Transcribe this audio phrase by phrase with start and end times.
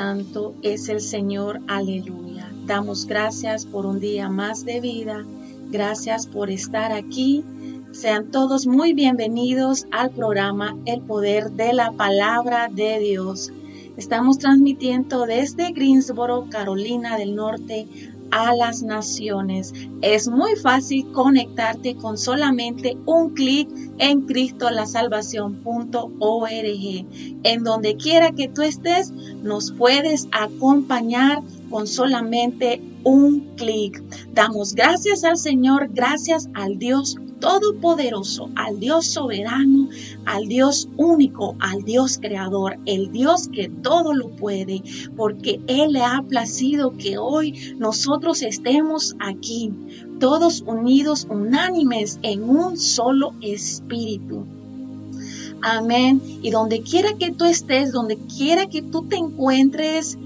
[0.00, 2.50] santo es el Señor, aleluya.
[2.64, 5.26] Damos gracias por un día más de vida,
[5.70, 7.44] gracias por estar aquí.
[7.92, 13.52] Sean todos muy bienvenidos al programa El Poder de la Palabra de Dios.
[13.98, 17.86] Estamos transmitiendo desde Greensboro, Carolina del Norte,
[18.30, 19.72] a las naciones.
[20.02, 23.68] Es muy fácil conectarte con solamente un clic
[23.98, 27.06] en cristolasalvación.org.
[27.42, 34.02] En donde quiera que tú estés, nos puedes acompañar con solamente un clic.
[34.32, 39.88] Damos gracias al Señor, gracias al Dios Todopoderoso, al Dios soberano,
[40.26, 44.82] al Dios único, al Dios creador, el Dios que todo lo puede,
[45.16, 49.72] porque Él le ha placido que hoy nosotros estemos aquí,
[50.18, 54.44] todos unidos, unánimes en un solo espíritu.
[55.62, 56.20] Amén.
[56.42, 60.16] Y donde quiera que tú estés, donde quiera que tú te encuentres,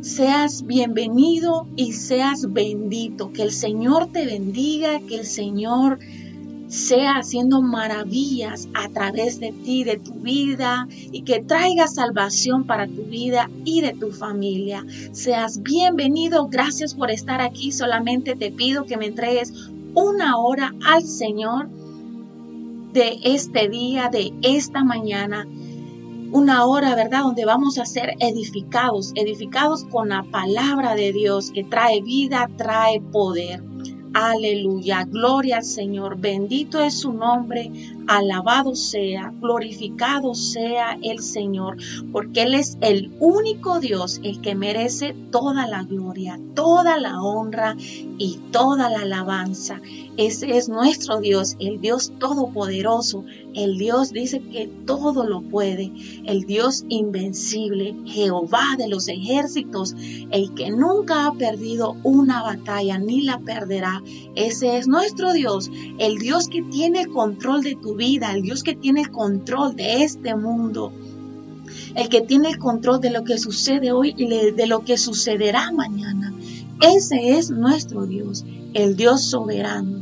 [0.00, 3.32] seas bienvenido y seas bendito.
[3.32, 5.98] Que el Señor te bendiga, que el Señor
[6.68, 12.86] sea haciendo maravillas a través de ti, de tu vida, y que traiga salvación para
[12.86, 14.84] tu vida y de tu familia.
[15.12, 17.72] Seas bienvenido, gracias por estar aquí.
[17.72, 19.52] Solamente te pido que me entregues
[19.94, 21.68] una hora al Señor
[22.92, 25.46] de este día, de esta mañana
[26.32, 27.22] una hora, ¿verdad?
[27.22, 33.00] Donde vamos a ser edificados, edificados con la palabra de Dios que trae vida, trae
[33.00, 33.62] poder.
[34.12, 37.70] Aleluya, gloria al Señor, bendito es su nombre,
[38.06, 41.76] alabado sea, glorificado sea el Señor,
[42.12, 47.76] porque Él es el único Dios, el que merece toda la gloria, toda la honra
[47.78, 49.80] y toda la alabanza.
[50.16, 55.92] Ese es nuestro Dios, el Dios todopoderoso, el Dios dice que todo lo puede,
[56.24, 59.94] el Dios invencible, Jehová de los ejércitos,
[60.30, 64.02] el que nunca ha perdido una batalla ni la perderá.
[64.34, 68.62] Ese es nuestro Dios, el Dios que tiene el control de tu vida, el Dios
[68.62, 70.92] que tiene el control de este mundo
[71.94, 75.70] el que tiene el control de lo que sucede hoy y de lo que sucederá
[75.72, 76.32] mañana.
[76.80, 80.00] Ese es nuestro Dios, el Dios soberano,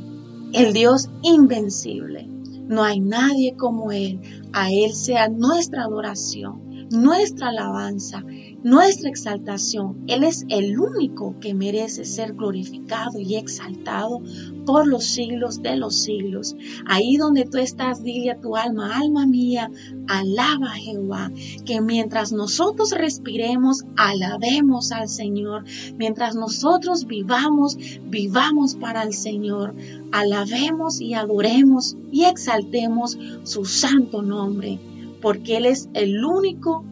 [0.52, 2.28] el Dios invencible.
[2.68, 4.20] No hay nadie como Él.
[4.52, 8.22] A Él sea nuestra adoración, nuestra alabanza,
[8.62, 10.04] nuestra exaltación.
[10.08, 14.20] Él es el único que merece ser glorificado y exaltado
[14.66, 16.56] por los siglos de los siglos.
[16.86, 19.70] Ahí donde tú estás, dile a tu alma, alma mía,
[20.08, 21.30] alaba a Jehová,
[21.64, 25.64] que mientras nosotros respiremos, alabemos al Señor.
[25.96, 27.76] Mientras nosotros vivamos,
[28.06, 29.74] vivamos para el Señor.
[30.12, 34.80] Alabemos y adoremos y exaltemos su santo nombre,
[35.22, 36.84] porque Él es el único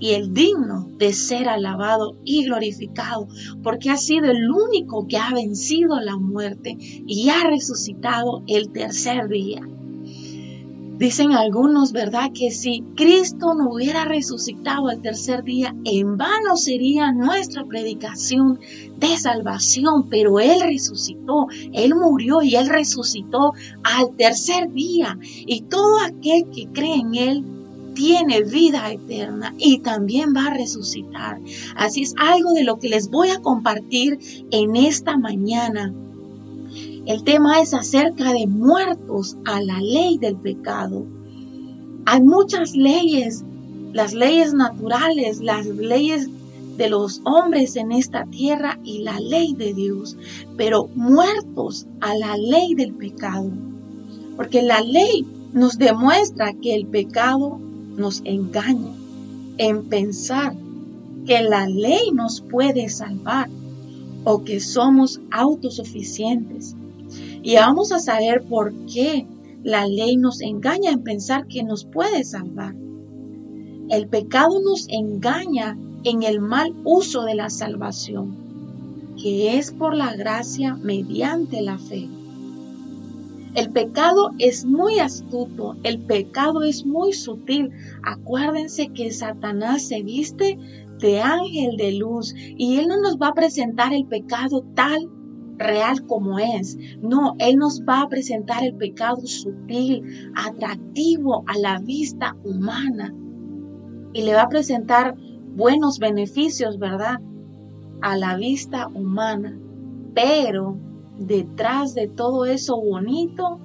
[0.00, 3.28] y el digno de ser alabado y glorificado,
[3.62, 9.28] porque ha sido el único que ha vencido la muerte y ha resucitado el tercer
[9.28, 9.62] día.
[10.98, 12.32] Dicen algunos, ¿verdad?
[12.34, 18.58] Que si Cristo no hubiera resucitado el tercer día, en vano sería nuestra predicación
[18.96, 23.52] de salvación, pero Él resucitó, Él murió y Él resucitó
[23.84, 25.16] al tercer día.
[25.22, 27.57] Y todo aquel que cree en Él
[27.98, 31.40] tiene vida eterna y también va a resucitar.
[31.74, 34.20] Así es algo de lo que les voy a compartir
[34.52, 35.92] en esta mañana.
[37.06, 41.06] El tema es acerca de muertos a la ley del pecado.
[42.06, 43.42] Hay muchas leyes,
[43.92, 46.28] las leyes naturales, las leyes
[46.76, 50.16] de los hombres en esta tierra y la ley de Dios,
[50.56, 53.50] pero muertos a la ley del pecado.
[54.36, 57.58] Porque la ley nos demuestra que el pecado
[57.98, 58.94] nos engaña
[59.58, 60.54] en pensar
[61.26, 63.50] que la ley nos puede salvar
[64.24, 66.74] o que somos autosuficientes.
[67.42, 69.26] Y vamos a saber por qué
[69.62, 72.74] la ley nos engaña en pensar que nos puede salvar.
[73.90, 78.36] El pecado nos engaña en el mal uso de la salvación,
[79.20, 82.08] que es por la gracia mediante la fe.
[83.58, 87.72] El pecado es muy astuto, el pecado es muy sutil.
[88.04, 90.56] Acuérdense que Satanás se viste
[91.00, 95.10] de ángel de luz y él no nos va a presentar el pecado tal
[95.56, 96.78] real como es.
[97.00, 103.12] No, Él nos va a presentar el pecado sutil, atractivo a la vista humana.
[104.12, 105.16] Y le va a presentar
[105.56, 107.16] buenos beneficios, ¿verdad?
[108.02, 109.58] A la vista humana.
[110.14, 110.78] Pero
[111.18, 113.58] detrás de todo eso bonito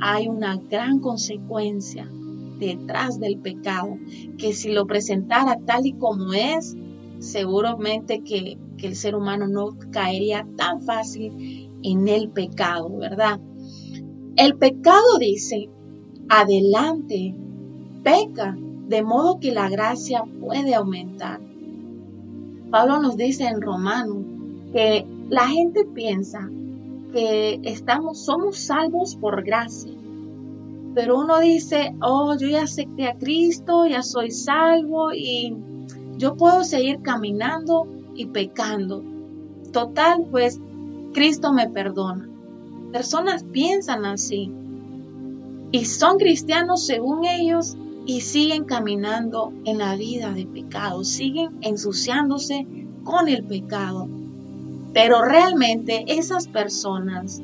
[0.00, 2.10] hay una gran consecuencia
[2.58, 3.98] detrás del pecado,
[4.38, 6.76] que si lo presentara tal y como es,
[7.18, 13.40] seguramente que, que el ser humano no caería tan fácil en el pecado, ¿verdad?
[14.36, 15.68] El pecado dice,
[16.28, 17.34] adelante,
[18.02, 18.56] peca,
[18.88, 21.40] de modo que la gracia puede aumentar.
[22.70, 24.18] Pablo nos dice en Romanos
[24.72, 26.48] que la gente piensa
[27.10, 29.92] que estamos, somos salvos por gracia.
[30.94, 35.56] Pero uno dice, oh, yo ya acepté a Cristo, ya soy salvo y
[36.16, 39.04] yo puedo seguir caminando y pecando.
[39.72, 40.60] Total, pues
[41.12, 42.28] Cristo me perdona.
[42.92, 44.52] Personas piensan así
[45.72, 52.66] y son cristianos según ellos y siguen caminando en la vida de pecado, siguen ensuciándose
[53.04, 54.08] con el pecado.
[54.92, 57.40] Pero realmente esas personas,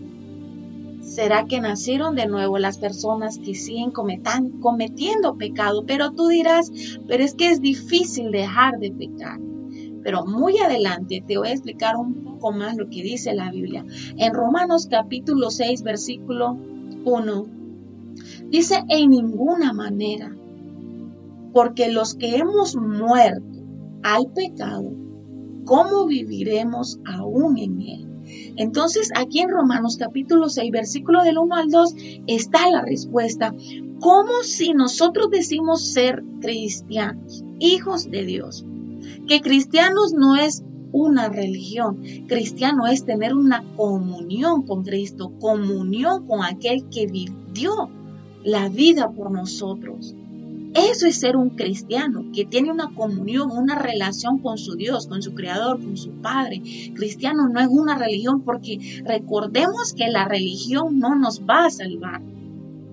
[1.00, 5.84] ¿será que nacieron de nuevo las personas que siguen cometiendo pecado?
[5.87, 6.72] Pero tú dirás,
[7.06, 9.38] pero es que es difícil dejar de pecar.
[10.02, 13.84] Pero muy adelante te voy a explicar un poco más lo que dice la Biblia.
[14.16, 16.56] En Romanos capítulo 6, versículo
[17.04, 17.46] 1,
[18.50, 20.34] dice, en ninguna manera,
[21.52, 23.58] porque los que hemos muerto
[24.02, 24.92] al pecado,
[25.66, 28.06] ¿cómo viviremos aún en él?
[28.56, 31.94] Entonces, aquí en Romanos capítulo 6, versículo del 1 al 2,
[32.26, 33.54] está la respuesta.
[34.00, 38.64] ¿Cómo si nosotros decimos ser cristianos, hijos de Dios?
[39.26, 46.44] que cristianos no es una religión, cristiano es tener una comunión con Cristo, comunión con
[46.44, 47.90] aquel que vivió
[48.44, 50.14] la vida por nosotros.
[50.76, 55.23] Eso es ser un cristiano, que tiene una comunión, una relación con su Dios, con
[55.23, 56.61] su Creador, con su Padre.
[56.94, 62.20] Cristiano no es una religión porque recordemos que la religión no nos va a salvar.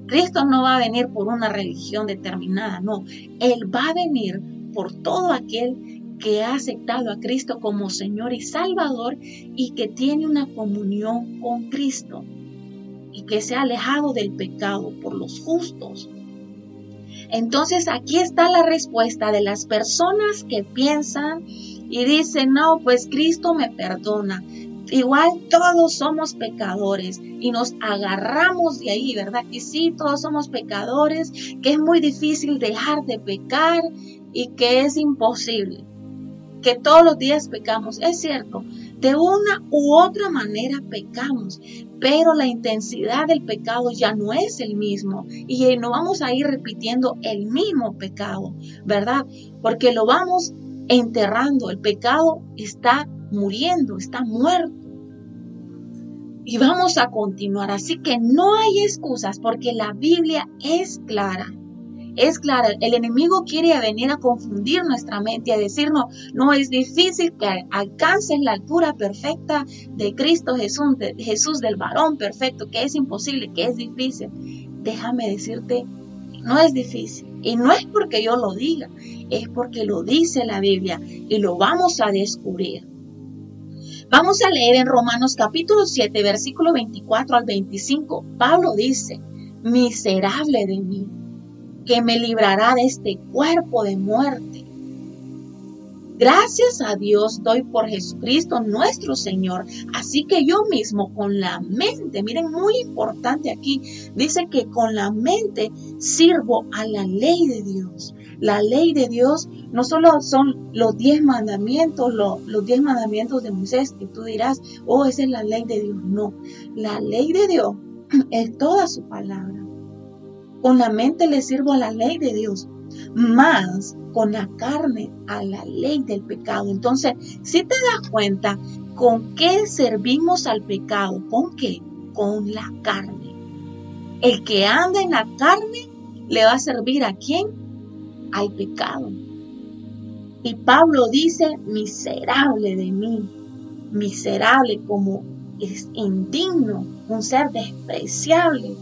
[0.08, 3.04] Cristo no va a venir por una religión determinada, no.
[3.42, 4.42] Él va a venir
[4.74, 10.26] por todo aquel que ha aceptado a Cristo como Señor y Salvador y que tiene
[10.26, 12.24] una comunión con Cristo
[13.12, 16.10] y que se ha alejado del pecado por los justos.
[17.34, 23.56] Entonces aquí está la respuesta de las personas que piensan y dicen, no, pues Cristo
[23.56, 24.44] me perdona.
[24.92, 29.46] Igual todos somos pecadores y nos agarramos de ahí, ¿verdad?
[29.52, 31.32] Que sí, todos somos pecadores,
[31.64, 33.82] que es muy difícil dejar de pecar
[34.32, 35.84] y que es imposible
[36.62, 38.00] que todos los días pecamos.
[38.00, 38.64] Es cierto,
[39.04, 41.60] de una u otra manera pecamos,
[42.00, 46.48] pero la intensidad del pecado ya no es el mismo y no vamos a ir
[46.48, 48.56] repitiendo el mismo pecado,
[48.86, 49.26] ¿verdad?
[49.62, 50.54] Porque lo vamos
[50.88, 54.88] enterrando, el pecado está muriendo, está muerto.
[56.46, 61.48] Y vamos a continuar, así que no hay excusas porque la Biblia es clara
[62.16, 67.34] es clara, el enemigo quiere venir a confundir nuestra mente, a decirnos, no es difícil
[67.34, 69.66] que alcances la altura perfecta
[69.96, 74.30] de Cristo Jesús, Jesús del varón perfecto, que es imposible, que es difícil.
[74.84, 75.86] Déjame decirte,
[76.44, 77.28] no es difícil.
[77.42, 78.90] Y no es porque yo lo diga,
[79.30, 82.88] es porque lo dice la Biblia y lo vamos a descubrir.
[84.10, 88.24] Vamos a leer en Romanos capítulo 7, versículo 24 al 25.
[88.38, 89.20] Pablo dice,
[89.64, 91.08] miserable de mí
[91.86, 94.66] que me librará de este cuerpo de muerte.
[96.18, 99.66] Gracias a Dios doy por Jesucristo nuestro Señor.
[99.94, 103.82] Así que yo mismo con la mente, miren, muy importante aquí,
[104.16, 108.14] dice que con la mente sirvo a la ley de Dios.
[108.40, 113.96] La ley de Dios no solo son los diez mandamientos, los diez mandamientos de Moisés,
[113.98, 115.98] que tú dirás, oh, esa es la ley de Dios.
[116.04, 116.34] No,
[116.76, 117.76] la ley de Dios
[118.32, 119.63] es toda su palabra.
[120.64, 122.70] Con la mente le sirvo a la ley de Dios,
[123.14, 126.70] más con la carne a la ley del pecado.
[126.70, 128.58] Entonces, si te das cuenta,
[128.96, 131.22] ¿con qué servimos al pecado?
[131.30, 131.82] ¿Con qué?
[132.14, 133.36] Con la carne.
[134.22, 135.90] El que anda en la carne
[136.30, 137.48] le va a servir a quién?
[138.32, 139.12] Al pecado.
[140.44, 143.30] Y Pablo dice, miserable de mí,
[143.92, 145.26] miserable como
[145.60, 148.78] es indigno, un ser despreciable.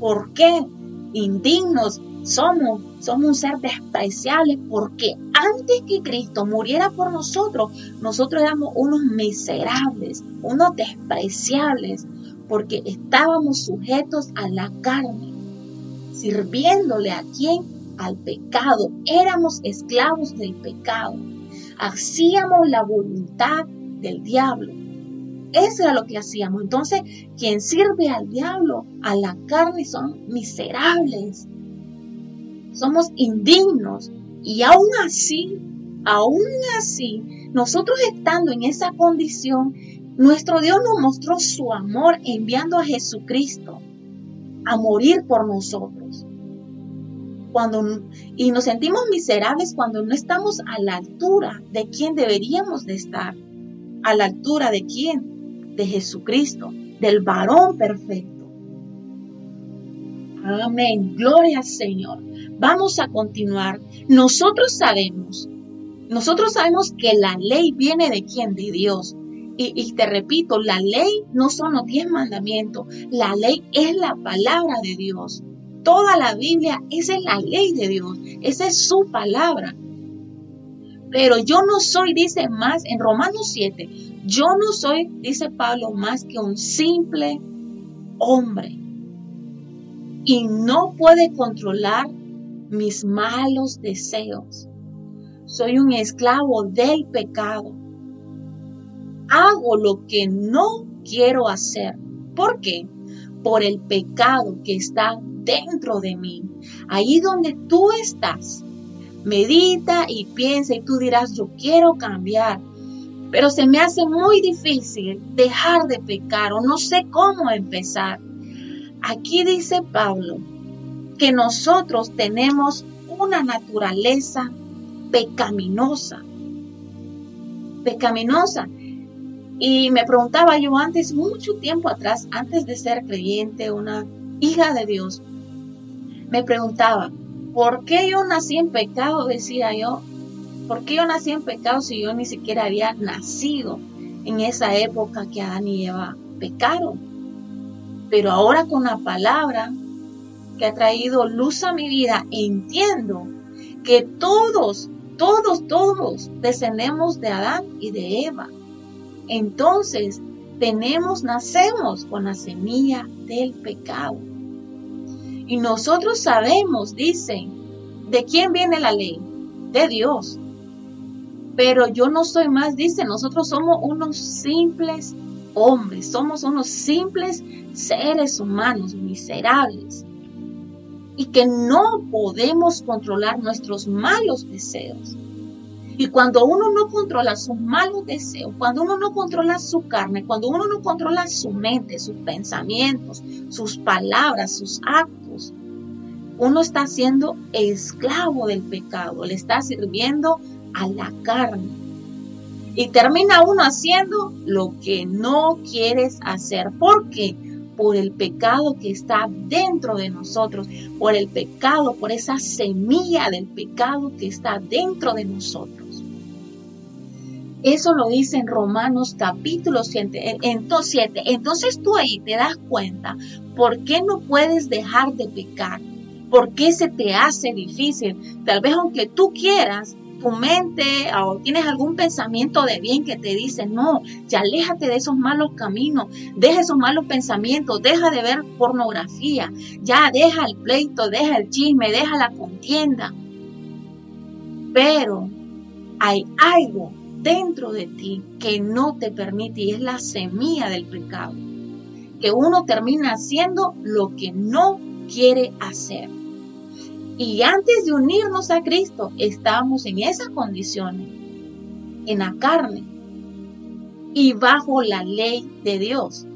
[0.00, 0.64] ¿Por qué?
[1.12, 8.72] Indignos, somos, somos un ser despreciable porque antes que Cristo muriera por nosotros, nosotros éramos
[8.76, 12.06] unos miserables, unos despreciables,
[12.48, 15.32] porque estábamos sujetos a la carne,
[16.12, 17.62] sirviéndole a quien?
[17.98, 18.90] Al pecado.
[19.06, 21.16] Éramos esclavos del pecado.
[21.78, 23.64] Hacíamos la voluntad
[24.00, 24.81] del diablo.
[25.52, 26.62] Eso era lo que hacíamos.
[26.62, 27.02] Entonces,
[27.36, 31.46] quien sirve al diablo, a la carne, son miserables.
[32.72, 34.10] Somos indignos.
[34.42, 35.58] Y aún así,
[36.04, 36.42] aún
[36.78, 39.74] así, nosotros estando en esa condición,
[40.16, 43.80] nuestro Dios nos mostró su amor enviando a Jesucristo
[44.64, 46.26] a morir por nosotros.
[47.52, 48.02] Cuando,
[48.36, 53.34] y nos sentimos miserables cuando no estamos a la altura de quien deberíamos de estar.
[54.04, 55.31] ¿A la altura de quién?
[55.76, 58.32] De Jesucristo, del varón perfecto.
[60.44, 61.14] Amén.
[61.16, 62.18] Gloria al Señor.
[62.58, 63.80] Vamos a continuar.
[64.08, 65.48] Nosotros sabemos,
[66.08, 68.54] nosotros sabemos que la ley viene de quién?
[68.54, 69.16] De Dios.
[69.56, 74.76] Y, te repito, la ley no son los diez mandamientos, la ley es la palabra
[74.82, 75.42] de Dios.
[75.84, 79.76] Toda la Biblia, esa es la ley de Dios, esa es su palabra.
[81.10, 83.88] Pero yo no soy, dice más en Romanos 7,
[84.24, 87.40] yo no soy, dice Pablo, más que un simple
[88.18, 88.78] hombre.
[90.24, 92.08] Y no puede controlar
[92.70, 94.68] mis malos deseos.
[95.46, 97.74] Soy un esclavo del pecado
[99.32, 101.96] hago lo que no quiero hacer.
[102.36, 102.86] ¿Por qué?
[103.42, 106.42] Por el pecado que está dentro de mí.
[106.88, 108.62] Ahí donde tú estás.
[109.24, 112.60] Medita y piensa y tú dirás, yo quiero cambiar.
[113.32, 118.20] Pero se me hace muy difícil dejar de pecar o no sé cómo empezar.
[119.00, 120.36] Aquí dice Pablo
[121.18, 124.52] que nosotros tenemos una naturaleza
[125.10, 126.22] pecaminosa.
[127.84, 128.68] Pecaminosa.
[129.58, 134.04] Y me preguntaba yo antes, mucho tiempo atrás, antes de ser creyente, una
[134.40, 135.22] hija de Dios,
[136.28, 137.10] me preguntaba,
[137.54, 139.26] ¿por qué yo nací en pecado?
[139.26, 140.02] Decía yo,
[140.68, 143.78] ¿por qué yo nací en pecado si yo ni siquiera había nacido
[144.24, 147.00] en esa época que Adán y Eva pecaron?
[148.10, 149.72] Pero ahora con la palabra
[150.58, 153.26] que ha traído luz a mi vida, entiendo
[153.84, 158.48] que todos, todos, todos descendemos de Adán y de Eva
[159.28, 160.20] entonces
[160.58, 164.18] tenemos, nacemos con la semilla del pecado.
[165.46, 167.50] Y nosotros sabemos, dicen,
[168.10, 169.18] ¿de quién viene la ley?
[169.72, 170.38] De Dios.
[171.56, 175.14] Pero yo no soy más, dice, nosotros somos unos simples
[175.54, 177.42] hombres, somos unos simples
[177.74, 180.04] seres humanos miserables
[181.16, 185.16] y que no podemos controlar nuestros malos deseos.
[185.98, 190.48] Y cuando uno no controla sus malos deseos, cuando uno no controla su carne, cuando
[190.48, 195.52] uno no controla su mente, sus pensamientos, sus palabras, sus actos,
[196.38, 200.40] uno está siendo esclavo del pecado, le está sirviendo
[200.74, 201.68] a la carne.
[202.74, 206.70] Y termina uno haciendo lo que no quieres hacer.
[206.78, 207.36] ¿Por qué?
[207.76, 213.46] Por el pecado que está dentro de nosotros, por el pecado, por esa semilla del
[213.46, 216.02] pecado que está dentro de nosotros.
[217.62, 220.38] Eso lo dice en Romanos capítulo 7.
[220.42, 223.16] Entonces tú ahí te das cuenta
[223.54, 225.80] por qué no puedes dejar de pecar.
[226.28, 228.16] ¿Por qué se te hace difícil?
[228.44, 233.34] Tal vez aunque tú quieras, tu mente o tienes algún pensamiento de bien que te
[233.34, 238.44] dice, no, ya aléjate de esos malos caminos, deja esos malos pensamientos, deja de ver
[238.56, 239.52] pornografía,
[239.82, 243.12] ya deja el pleito, deja el chisme, deja la contienda.
[244.72, 245.28] Pero
[245.98, 251.34] hay algo dentro de ti que no te permite y es la semilla del pecado.
[252.20, 254.80] Que uno termina haciendo lo que no
[255.12, 256.21] quiere hacer.
[257.18, 261.08] Y antes de unirnos a Cristo, estábamos en esas condiciones,
[262.06, 262.84] en la carne
[264.14, 266.26] y bajo la ley de Dios.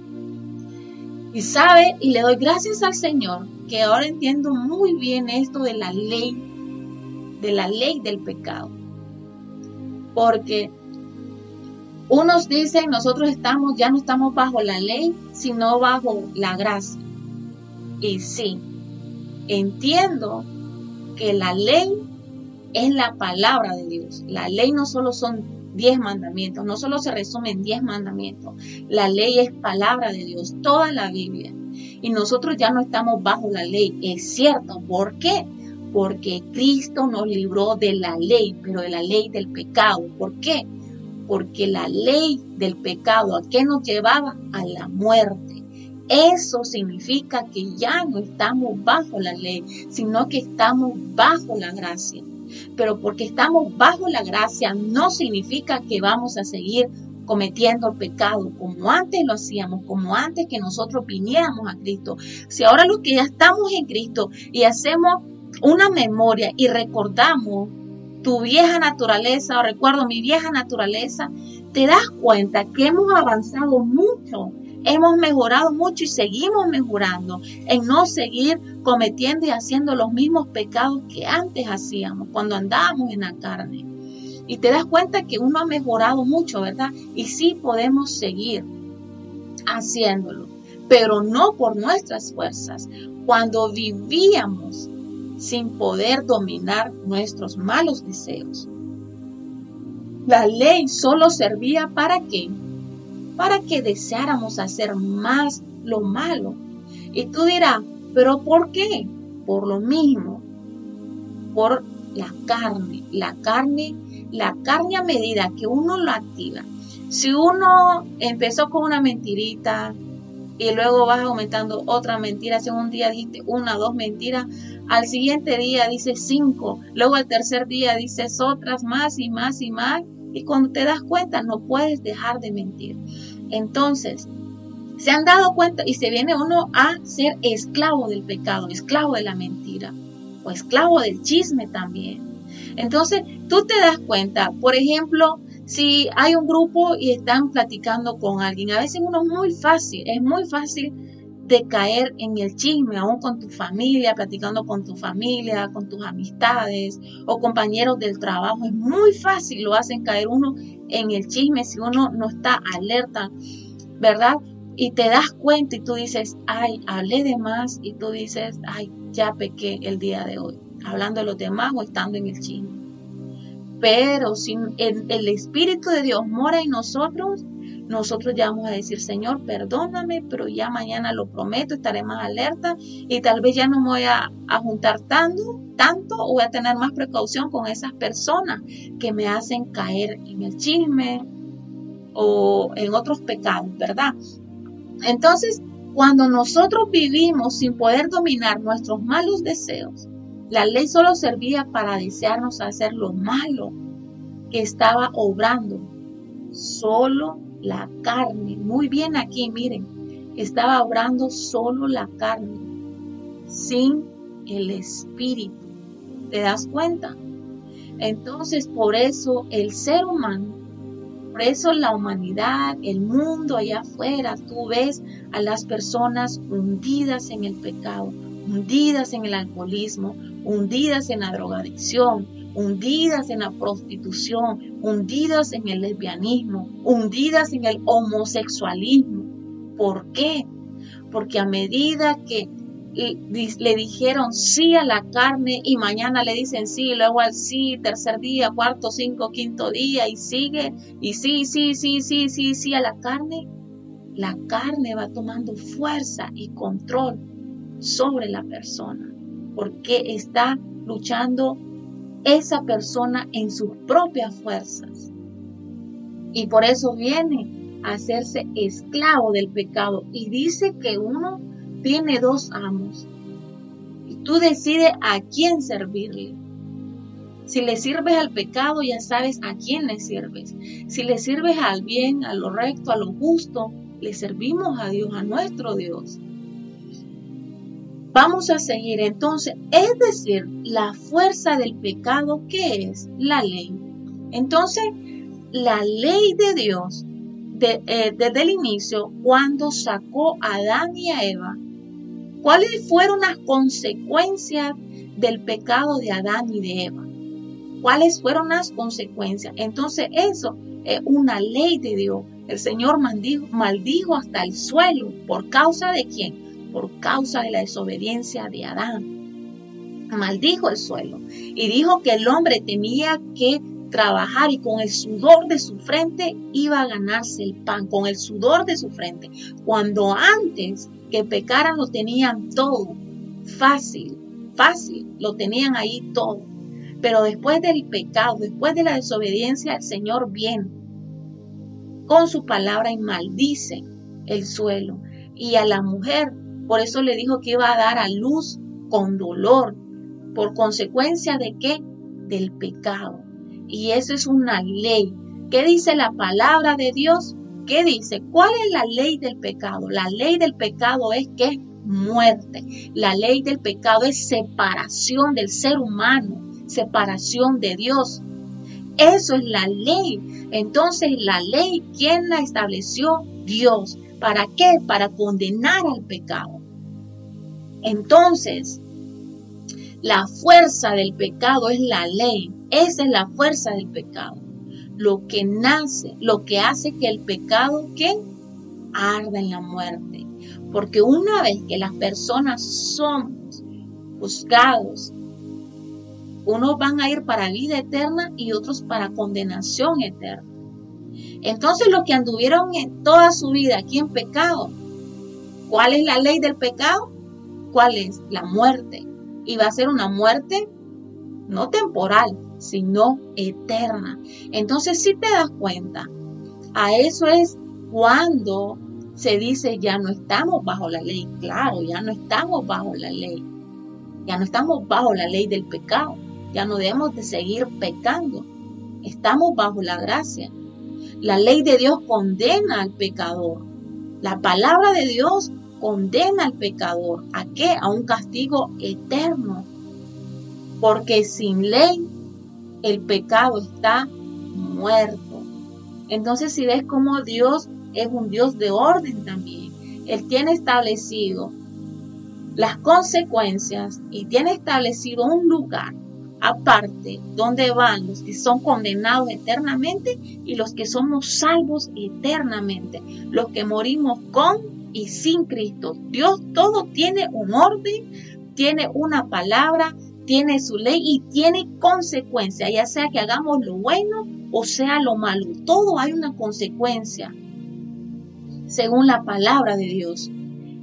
[1.33, 5.75] Y sabe, y le doy gracias al Señor, que ahora entiendo muy bien esto de
[5.75, 6.37] la ley,
[7.41, 8.71] de la ley del pecado
[10.17, 10.71] porque
[12.09, 16.99] unos dicen nosotros estamos, ya no estamos bajo la ley, sino bajo la gracia.
[18.01, 18.59] Y sí,
[19.47, 20.43] entiendo
[21.17, 21.91] que la ley
[22.73, 24.23] es la palabra de Dios.
[24.29, 25.43] La ley no solo son
[25.75, 28.55] diez mandamientos, no solo se resume en diez mandamientos.
[28.89, 31.53] La ley es palabra de Dios, toda la Biblia.
[32.01, 34.81] Y nosotros ya no estamos bajo la ley, es cierto.
[34.81, 35.47] ¿Por qué?
[35.97, 40.07] porque Cristo nos libró de la ley, pero de la ley del pecado.
[40.19, 40.67] ¿Por qué?
[41.27, 44.37] Porque la ley del pecado, ¿a qué nos llevaba?
[44.53, 45.56] A la muerte.
[46.09, 52.23] Eso significa que ya no estamos bajo la ley, sino que estamos bajo la gracia.
[52.77, 56.89] Pero porque estamos bajo la gracia no significa que vamos a seguir
[57.27, 62.17] cometiendo el pecado como antes lo hacíamos, como antes que nosotros viniéramos a Cristo.
[62.49, 65.23] Si ahora los que ya estamos en Cristo y hacemos
[65.61, 67.69] una memoria y recordamos
[68.23, 71.31] tu vieja naturaleza, o recuerdo mi vieja naturaleza,
[71.73, 74.53] te das cuenta que hemos avanzado mucho,
[74.85, 81.03] hemos mejorado mucho y seguimos mejorando en no seguir cometiendo y haciendo los mismos pecados
[81.09, 83.85] que antes hacíamos cuando andábamos en la carne.
[84.47, 86.91] Y te das cuenta que uno ha mejorado mucho, ¿verdad?
[87.15, 88.65] Y sí podemos seguir
[89.67, 90.47] haciéndolo,
[90.89, 92.89] pero no por nuestras fuerzas.
[93.27, 94.89] Cuando vivíamos
[95.39, 98.69] sin poder dominar nuestros malos deseos.
[100.27, 102.49] La ley solo servía para qué?
[103.37, 106.55] Para que deseáramos hacer más lo malo.
[107.13, 107.81] Y tú dirás,
[108.15, 109.07] pero ¿por qué?
[109.47, 110.43] Por lo mismo,
[111.55, 113.05] por la carne.
[113.13, 113.95] La carne,
[114.33, 116.63] la carne a medida que uno lo activa.
[117.09, 119.95] Si uno empezó con una mentirita,
[120.59, 122.61] y luego vas aumentando otra mentira.
[122.61, 124.47] Si un día dijiste una, dos mentiras,
[124.89, 129.71] al siguiente día dices cinco, luego al tercer día dices otras más y más y
[129.71, 130.03] más.
[130.37, 132.95] Y cuando te das cuenta, no puedes dejar de mentir.
[133.49, 134.29] Entonces,
[134.99, 139.23] se han dado cuenta y se viene uno a ser esclavo del pecado, esclavo de
[139.23, 139.95] la mentira
[140.45, 142.21] o esclavo del chisme también.
[142.77, 148.43] Entonces, tú te das cuenta, por ejemplo, si hay un grupo y están platicando con
[148.43, 150.93] alguien, a veces uno es muy fácil, es muy fácil
[151.47, 156.05] de caer en el chisme, aún con tu familia, platicando con tu familia, con tus
[156.05, 158.65] amistades o compañeros del trabajo.
[158.65, 160.55] Es muy fácil, lo hacen caer uno
[160.89, 163.31] en el chisme si uno no está alerta,
[164.01, 164.37] ¿verdad?
[164.77, 168.91] Y te das cuenta y tú dices, ay, hablé de más y tú dices, ay,
[169.13, 172.77] ya pequé el día de hoy, hablando de los demás o estando en el chisme.
[173.81, 177.45] Pero si el, Espíritu de Dios mora en nosotros,
[177.89, 182.77] nosotros ya vamos a decir, Señor, perdóname, pero ya mañana lo prometo, estaré más alerta
[182.79, 186.77] y tal vez ya no me voy a, juntar tanto, tanto o voy a tener
[186.77, 188.63] más precaución con esas personas
[188.99, 191.25] que me hacen caer en el chisme
[192.15, 194.15] o en otros pecados, ¿verdad?
[195.03, 195.63] Entonces,
[195.95, 200.09] cuando nosotros vivimos sin poder dominar nuestros malos deseos,
[200.51, 203.73] la ley solo servía para desearnos hacer lo malo
[204.51, 205.81] que estaba obrando.
[206.53, 208.57] Solo la carne.
[208.57, 210.33] Muy bien aquí, miren.
[210.37, 212.59] Estaba obrando solo la carne,
[213.47, 214.05] sin
[214.47, 215.55] el espíritu.
[216.31, 217.17] ¿Te das cuenta?
[217.99, 220.55] Entonces, por eso el ser humano,
[221.33, 227.45] por eso la humanidad, el mundo allá afuera, tú ves a las personas hundidas en
[227.45, 230.15] el pecado, hundidas en el alcoholismo,
[230.45, 237.83] hundidas en la drogadicción, hundidas en la prostitución, hundidas en el lesbianismo, hundidas en el
[237.85, 239.75] homosexualismo.
[239.77, 240.47] ¿Por qué?
[241.13, 242.49] Porque a medida que
[242.95, 248.21] le dijeron sí a la carne y mañana le dicen sí, luego al sí, tercer
[248.21, 252.81] día, cuarto, cinco, quinto día y sigue y sí, sí, sí, sí, sí, sí a
[252.81, 253.47] la carne,
[254.15, 257.21] la carne va tomando fuerza y control
[257.81, 259.13] sobre la persona
[259.55, 261.59] porque está luchando
[262.27, 265.13] esa persona en sus propias fuerzas.
[266.33, 270.05] Y por eso viene a hacerse esclavo del pecado.
[270.13, 271.41] Y dice que uno
[271.83, 273.07] tiene dos amos.
[274.09, 276.35] Y tú decides a quién servirle.
[277.45, 280.53] Si le sirves al pecado, ya sabes a quién le sirves.
[280.89, 285.11] Si le sirves al bien, a lo recto, a lo justo, le servimos a Dios,
[285.15, 286.19] a nuestro Dios.
[288.17, 293.11] Vamos a seguir entonces, es decir, la fuerza del pecado, ¿qué es?
[293.19, 293.79] La ley.
[294.33, 294.85] Entonces,
[295.53, 297.05] la ley de Dios,
[297.61, 301.59] eh, desde el inicio, cuando sacó a Adán y a Eva,
[302.41, 304.73] ¿cuáles fueron las consecuencias
[305.19, 307.07] del pecado de Adán y de Eva?
[307.83, 309.53] ¿Cuáles fueron las consecuencias?
[309.59, 312.23] Entonces, eso es una ley de Dios.
[312.49, 315.13] El Señor maldijo hasta el suelo.
[315.27, 316.46] ¿Por causa de quién?
[316.77, 320.09] Por causa de la desobediencia de Adán.
[320.11, 325.47] Maldijo el suelo y dijo que el hombre tenía que trabajar y con el sudor
[325.49, 329.31] de su frente iba a ganarse el pan, con el sudor de su frente.
[329.65, 332.95] Cuando antes que pecaran lo tenían todo,
[333.57, 334.19] fácil,
[334.55, 336.43] fácil, lo tenían ahí todo.
[337.01, 340.67] Pero después del pecado, después de la desobediencia, el Señor viene
[342.05, 343.83] con su palabra y maldice
[344.27, 344.99] el suelo.
[345.35, 346.33] Y a la mujer
[346.67, 349.77] por eso le dijo que iba a dar a luz con dolor,
[350.35, 351.79] por consecuencia de qué?
[352.29, 353.21] Del pecado.
[353.69, 355.15] Y eso es una ley.
[355.51, 357.35] ¿Qué dice la palabra de Dios?
[357.67, 358.23] ¿Qué dice?
[358.31, 359.89] ¿Cuál es la ley del pecado?
[359.89, 362.65] La ley del pecado es que muerte.
[362.95, 368.23] La ley del pecado es separación del ser humano separación de Dios.
[368.97, 370.49] Eso es la ley.
[370.51, 373.23] Entonces la ley, ¿quién la estableció?
[373.45, 373.99] Dios.
[374.21, 374.79] ¿Para qué?
[374.87, 376.56] Para condenar al pecado.
[377.87, 378.81] Entonces,
[380.03, 382.53] la fuerza del pecado es la ley.
[382.71, 384.37] Esa es la fuerza del pecado.
[384.97, 388.13] Lo que nace, lo que hace que el pecado que
[388.93, 390.27] arda en la muerte.
[390.73, 393.63] Porque una vez que las personas somos
[394.19, 395.13] juzgados,
[396.45, 400.51] unos van a ir para vida eterna y otros para condenación eterna.
[401.43, 404.71] Entonces los que anduvieron en toda su vida aquí en pecado,
[405.71, 407.16] ¿cuál es la ley del pecado?
[407.73, 408.23] ¿Cuál es?
[408.31, 409.07] La muerte.
[409.45, 410.69] Y va a ser una muerte
[411.49, 414.21] no temporal, sino eterna.
[414.53, 416.09] Entonces si te das cuenta,
[416.75, 417.57] a eso es
[417.91, 418.79] cuando
[419.15, 421.29] se dice ya no estamos bajo la ley.
[421.41, 423.45] Claro, ya no estamos bajo la ley.
[424.27, 426.17] Ya no estamos bajo la ley del pecado.
[426.53, 428.45] Ya no debemos de seguir pecando.
[429.03, 430.51] Estamos bajo la gracia.
[431.21, 433.65] La ley de Dios condena al pecador.
[434.21, 437.25] La palabra de Dios condena al pecador.
[437.33, 437.77] ¿A qué?
[437.81, 439.65] A un castigo eterno.
[440.81, 442.07] Porque sin ley
[442.83, 445.43] el pecado está muerto.
[446.09, 449.73] Entonces si ves cómo Dios es un Dios de orden también,
[450.07, 451.51] Él tiene establecido
[452.55, 455.95] las consecuencias y tiene establecido un lugar
[456.41, 463.49] aparte donde van los que son condenados eternamente y los que somos salvos eternamente, los
[463.49, 465.95] que morimos con y sin Cristo.
[466.09, 472.87] Dios todo tiene un orden, tiene una palabra, tiene su ley y tiene consecuencia, ya
[472.87, 475.47] sea que hagamos lo bueno o sea lo malo.
[475.65, 477.35] Todo hay una consecuencia,
[478.67, 480.31] según la palabra de Dios.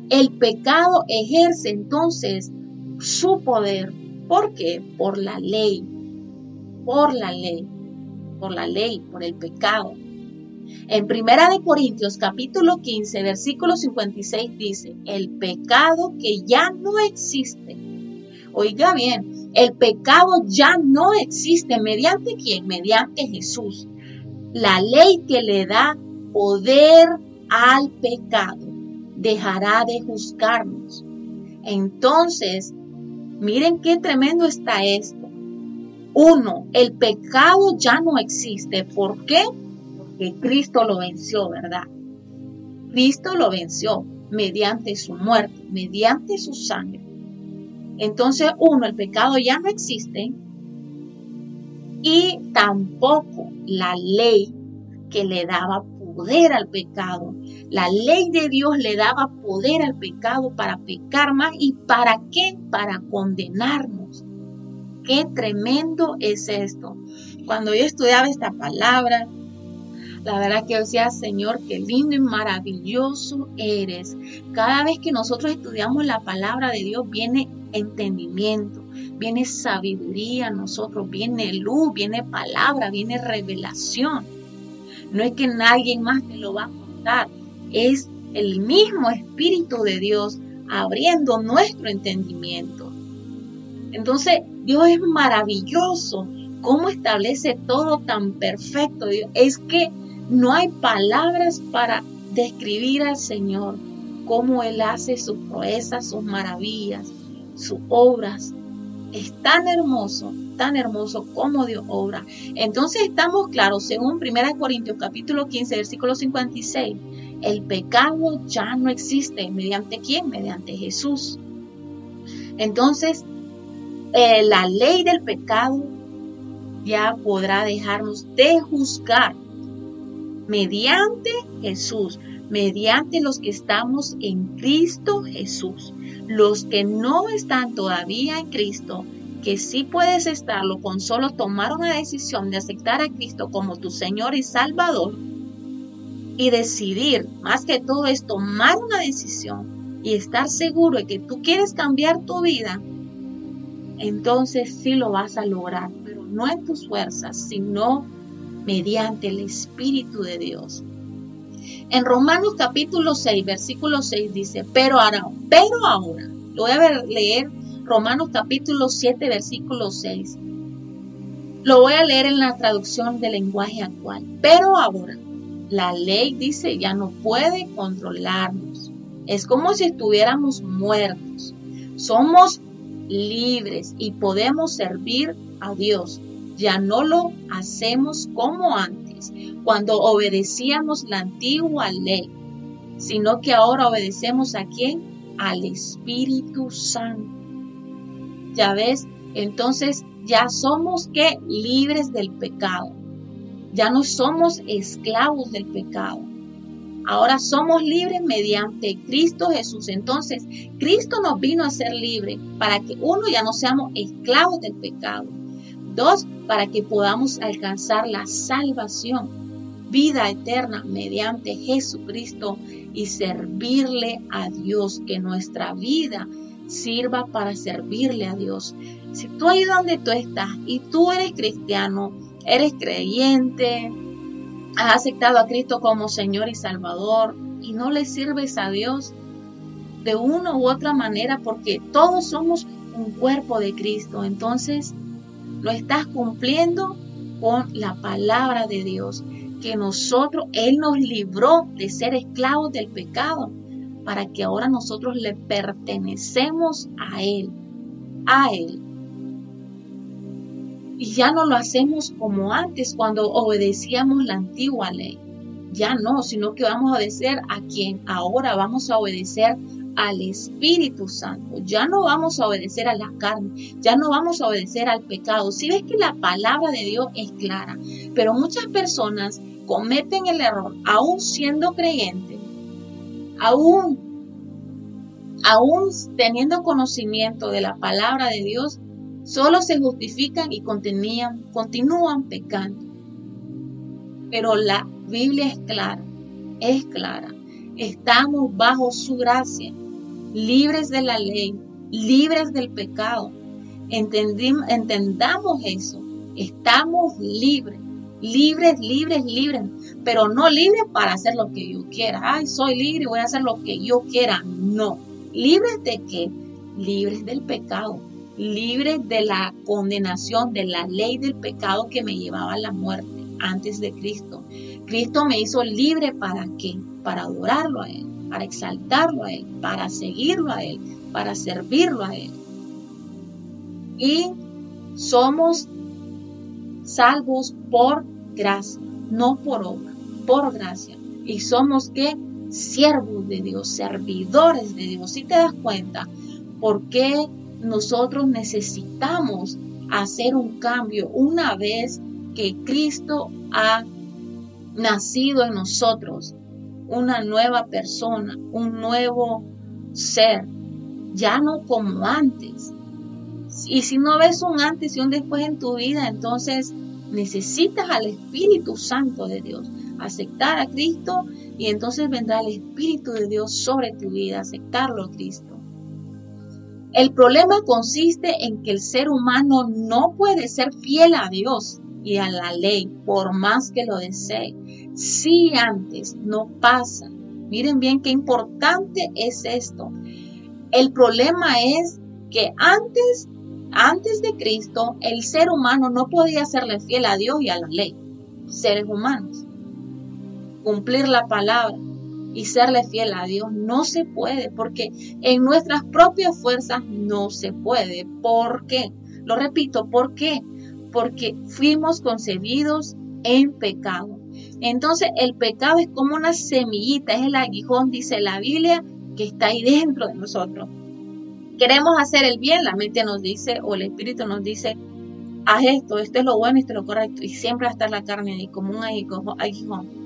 [0.10, 2.52] El pecado ejerce entonces
[2.99, 3.93] su poder
[4.28, 4.82] ¿Por qué?
[4.97, 5.84] Por la ley,
[6.86, 7.67] por la ley,
[8.39, 9.93] por la ley, por el pecado.
[10.88, 17.78] En Primera de Corintios capítulo 15 versículo 56 dice, el pecado que ya no existe.
[18.54, 21.80] Oiga bien, el pecado ya no existe.
[21.80, 22.67] ¿Mediante quién?
[22.67, 23.88] Mediante Jesús.
[24.54, 25.98] La ley que le da
[26.32, 27.08] poder
[27.50, 28.67] al pecado
[29.15, 31.04] dejará de juzgarnos.
[31.63, 32.74] Entonces,
[33.43, 35.30] Miren qué tremendo está esto.
[36.13, 38.86] Uno, el pecado ya no existe.
[38.86, 39.43] ¿Por qué?
[40.32, 41.84] Cristo lo venció, ¿verdad?
[42.92, 47.02] Cristo lo venció mediante su muerte, mediante su sangre.
[47.98, 50.32] Entonces, uno, el pecado ya no existe
[52.02, 54.54] y tampoco la ley
[55.10, 55.84] que le daba
[56.16, 57.34] poder al pecado.
[57.70, 62.58] La ley de Dios le daba poder al pecado para pecar más y para qué?
[62.70, 64.24] Para condenarnos.
[65.04, 66.96] Qué tremendo es esto.
[67.46, 69.28] Cuando yo estudiaba esta palabra,
[70.24, 74.16] la verdad que yo decía, Señor, qué lindo y maravilloso eres.
[74.54, 78.82] Cada vez que nosotros estudiamos la palabra de Dios, viene entendimiento,
[79.18, 84.26] viene sabiduría nosotros, viene luz, viene palabra, viene revelación.
[85.12, 87.28] No es que nadie más te lo va a contar,
[87.72, 92.92] es el mismo Espíritu de Dios abriendo nuestro entendimiento.
[93.92, 96.28] Entonces, Dios es maravilloso.
[96.62, 99.08] ¿Cómo establece todo tan perfecto?
[99.34, 99.92] Es que
[100.30, 103.78] no hay palabras para describir al Señor,
[104.26, 107.12] cómo Él hace sus proezas, sus maravillas,
[107.56, 108.54] sus obras.
[109.12, 112.26] Es tan hermoso tan hermoso como Dios obra.
[112.56, 116.96] Entonces estamos claros, según 1 Corintios capítulo 15, versículo 56,
[117.42, 119.50] el pecado ya no existe.
[119.50, 120.30] ¿Mediante quién?
[120.30, 121.40] Mediante Jesús.
[122.58, 123.26] Entonces,
[124.14, 125.84] eh, la ley del pecado
[126.86, 129.36] ya podrá dejarnos de juzgar
[130.48, 135.94] mediante Jesús, mediante los que estamos en Cristo Jesús.
[136.28, 139.06] Los que no están todavía en Cristo
[139.44, 143.92] que sí puedes estarlo con solo tomar una decisión de aceptar a Cristo como tu
[143.92, 145.16] Señor y Salvador
[146.38, 151.42] y decidir, más que todo es tomar una decisión y estar seguro de que tú
[151.44, 152.82] quieres cambiar tu vida,
[154.00, 158.06] entonces sí lo vas a lograr, pero no en tus fuerzas, sino
[158.65, 160.84] mediante el Espíritu de Dios.
[161.89, 167.49] En Romanos capítulo 6, versículo 6 dice, pero ahora, pero ahora, lo voy a leer
[167.86, 170.38] Romanos capítulo 7, versículo 6.
[171.63, 174.23] Lo voy a leer en la traducción del lenguaje actual.
[174.41, 175.17] Pero ahora,
[175.69, 178.91] la ley dice ya no puede controlarnos.
[179.28, 181.54] Es como si estuviéramos muertos.
[181.95, 182.62] Somos
[183.08, 186.21] libres y podemos servir a Dios.
[186.63, 189.34] Ya no lo hacemos como antes,
[189.65, 192.32] cuando obedecíamos la antigua ley,
[192.95, 195.36] sino que ahora obedecemos a quién?
[195.39, 197.30] Al Espíritu Santo.
[198.54, 202.93] Ya ves, entonces ya somos que libres del pecado.
[203.73, 206.21] Ya no somos esclavos del pecado.
[207.06, 209.89] Ahora somos libres mediante Cristo Jesús.
[209.89, 210.47] Entonces,
[210.80, 215.43] Cristo nos vino a ser libres para que uno ya no seamos esclavos del pecado.
[215.96, 222.58] Dos, para que podamos alcanzar la salvación, vida eterna mediante Jesucristo
[222.94, 226.28] y servirle a Dios, que nuestra vida
[226.68, 228.76] sirva para servirle a Dios.
[229.12, 232.12] Si tú ahí donde tú estás y tú eres cristiano,
[232.46, 233.92] eres creyente,
[234.76, 239.14] has aceptado a Cristo como Señor y Salvador y no le sirves a Dios
[240.04, 244.94] de una u otra manera porque todos somos un cuerpo de Cristo, entonces
[245.63, 246.97] lo estás cumpliendo
[247.39, 249.23] con la palabra de Dios,
[249.62, 253.49] que nosotros, Él nos libró de ser esclavos del pecado,
[254.04, 257.49] para que ahora nosotros le pertenecemos a Él,
[258.26, 258.82] a Él.
[260.97, 265.17] Y ya no lo hacemos como antes cuando obedecíamos la antigua ley.
[265.71, 269.58] Ya no, sino que vamos a obedecer a quien ahora vamos a obedecer
[269.96, 271.58] al Espíritu Santo.
[271.64, 275.52] Ya no vamos a obedecer a la carne, ya no vamos a obedecer al pecado.
[275.52, 277.78] Si ves que la palabra de Dios es clara,
[278.16, 282.38] pero muchas personas cometen el error, aún siendo creyentes,
[283.40, 284.00] aún,
[285.44, 288.80] aún teniendo conocimiento de la palabra de Dios,
[289.24, 292.86] solo se justifican y continúan pecando.
[294.32, 296.04] Pero la Biblia es clara,
[296.60, 297.34] es clara.
[297.78, 299.74] Estamos bajo su gracia,
[300.34, 301.56] libres de la ley,
[301.91, 303.32] libres del pecado.
[303.89, 306.02] entendamos eso.
[306.36, 307.80] Estamos libres,
[308.22, 309.63] libres, libres, libres,
[310.04, 312.19] pero no libres para hacer lo que yo quiera.
[312.24, 314.43] Ay, soy libre y voy a hacer lo que yo quiera.
[314.43, 314.98] No.
[315.32, 316.32] ¿Libres de qué?
[316.78, 318.00] Libres del pecado
[318.38, 323.08] libre de la condenación, de la ley del pecado que me llevaba a la muerte
[323.39, 324.43] antes de Cristo.
[324.86, 326.76] Cristo me hizo libre para qué?
[327.04, 330.80] Para adorarlo a Él, para exaltarlo a Él, para seguirlo a Él,
[331.12, 332.32] para servirlo a Él.
[334.00, 334.32] Y
[334.96, 335.67] somos
[336.84, 339.93] salvos por gracia, no por obra,
[340.26, 340.98] por gracia.
[341.26, 342.17] Y somos que
[342.50, 345.12] siervos de Dios, servidores de Dios.
[345.12, 346.08] Si te das cuenta,
[346.60, 347.28] ¿por qué
[347.62, 349.60] nosotros necesitamos
[349.91, 352.02] hacer un cambio una vez
[352.34, 353.84] que Cristo ha
[354.74, 356.34] nacido en nosotros,
[356.94, 359.44] una nueva persona, un nuevo
[359.94, 360.46] ser,
[361.14, 362.72] ya no como antes.
[363.68, 366.74] Y si no ves un antes y un después en tu vida, entonces
[367.12, 369.68] necesitas al Espíritu Santo de Dios,
[370.00, 371.26] aceptar a Cristo
[371.58, 375.54] y entonces vendrá el Espíritu de Dios sobre tu vida, aceptarlo a Cristo.
[376.94, 382.18] El problema consiste en que el ser humano no puede ser fiel a Dios y
[382.18, 384.56] a la ley por más que lo desee.
[384.96, 387.10] Si antes no pasa.
[387.10, 389.92] Miren bien qué importante es esto.
[390.72, 392.00] El problema es
[392.32, 393.28] que antes,
[393.72, 397.68] antes de Cristo, el ser humano no podía serle fiel a Dios y a la
[397.68, 397.96] ley.
[398.48, 399.46] Seres humanos.
[400.63, 401.78] Cumplir la palabra
[402.34, 404.89] y serle fiel a Dios no se puede porque
[405.22, 408.08] en nuestras propias fuerzas no se puede.
[408.22, 408.92] ¿Por qué?
[409.26, 410.42] Lo repito, ¿por qué?
[410.94, 414.18] Porque fuimos concebidos en pecado.
[414.62, 418.84] Entonces el pecado es como una semillita, es el aguijón, dice la Biblia,
[419.18, 420.70] que está ahí dentro de nosotros.
[421.58, 424.78] Queremos hacer el bien, la mente nos dice, o el espíritu nos dice,
[425.46, 427.90] haz esto, esto es lo bueno, esto es lo correcto, y siempre va a estar
[427.90, 430.04] la carne ahí como un aguijón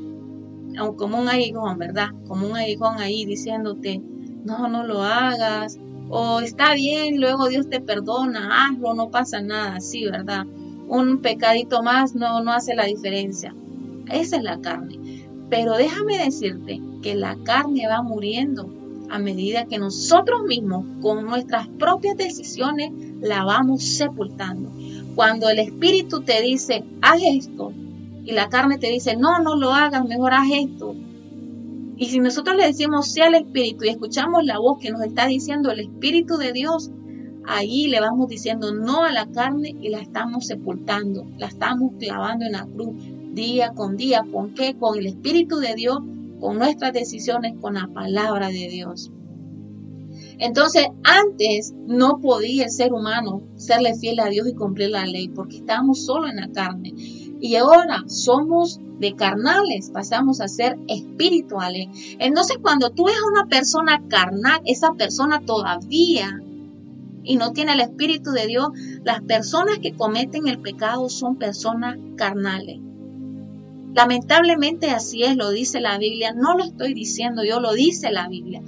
[0.96, 2.10] como un aguijón, ¿verdad?
[2.28, 4.02] Como un aguijón ahí diciéndote,
[4.46, 9.80] no, no lo hagas, o está bien, luego Dios te perdona, hazlo, no pasa nada,
[9.80, 10.46] sí, ¿verdad?
[10.88, 13.54] Un pecadito más no, no hace la diferencia.
[14.10, 15.26] Esa es la carne.
[15.50, 18.70] Pero déjame decirte que la carne va muriendo
[19.10, 24.72] a medida que nosotros mismos, con nuestras propias decisiones, la vamos sepultando.
[25.16, 27.72] Cuando el Espíritu te dice, haz esto,
[28.24, 30.96] y la carne te dice, no, no lo hagas, mejor haz esto.
[31.96, 35.26] Y si nosotros le decimos sí al Espíritu y escuchamos la voz que nos está
[35.26, 36.92] diciendo el Espíritu de Dios,
[37.48, 42.46] ahí le vamos diciendo no a la carne y la estamos sepultando, la estamos clavando
[42.46, 42.96] en la cruz
[43.34, 44.24] día con día.
[44.32, 44.76] ¿Con qué?
[44.76, 46.00] Con el Espíritu de Dios,
[46.40, 49.12] con nuestras decisiones, con la palabra de Dios.
[50.40, 55.30] Entonces, antes no podía el ser humano serle fiel a Dios y cumplir la ley
[55.30, 56.94] porque estábamos solo en la carne.
[57.40, 61.88] Y ahora somos de carnales, pasamos a ser espirituales.
[62.20, 66.42] Entonces, cuando tú eres una persona carnal, esa persona todavía
[67.28, 68.70] y no tiene el Espíritu de Dios,
[69.04, 72.80] las personas que cometen el pecado son personas carnales.
[73.94, 78.28] Lamentablemente así es, lo dice la Biblia, no lo estoy diciendo yo, lo dice la
[78.28, 78.62] Biblia.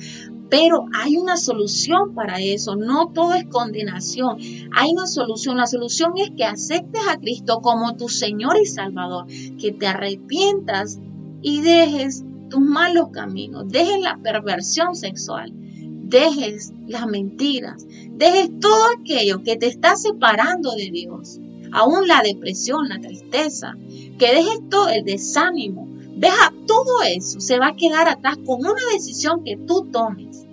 [0.50, 4.40] Pero hay una solución para eso, no todo es condenación,
[4.76, 9.28] hay una solución, la solución es que aceptes a Cristo como tu Señor y Salvador,
[9.60, 10.98] que te arrepientas
[11.44, 17.86] y dejes tus malos caminos, dejes la perversión sexual, dejes las mentiras,
[18.20, 21.40] dejes todo aquello que te está separando de Dios,
[21.72, 23.78] aún la depresión, la tristeza,
[24.20, 28.82] que dejes todo el desánimo, deja todo eso, se va a quedar atrás con una
[28.94, 30.46] decisión que tú tomes.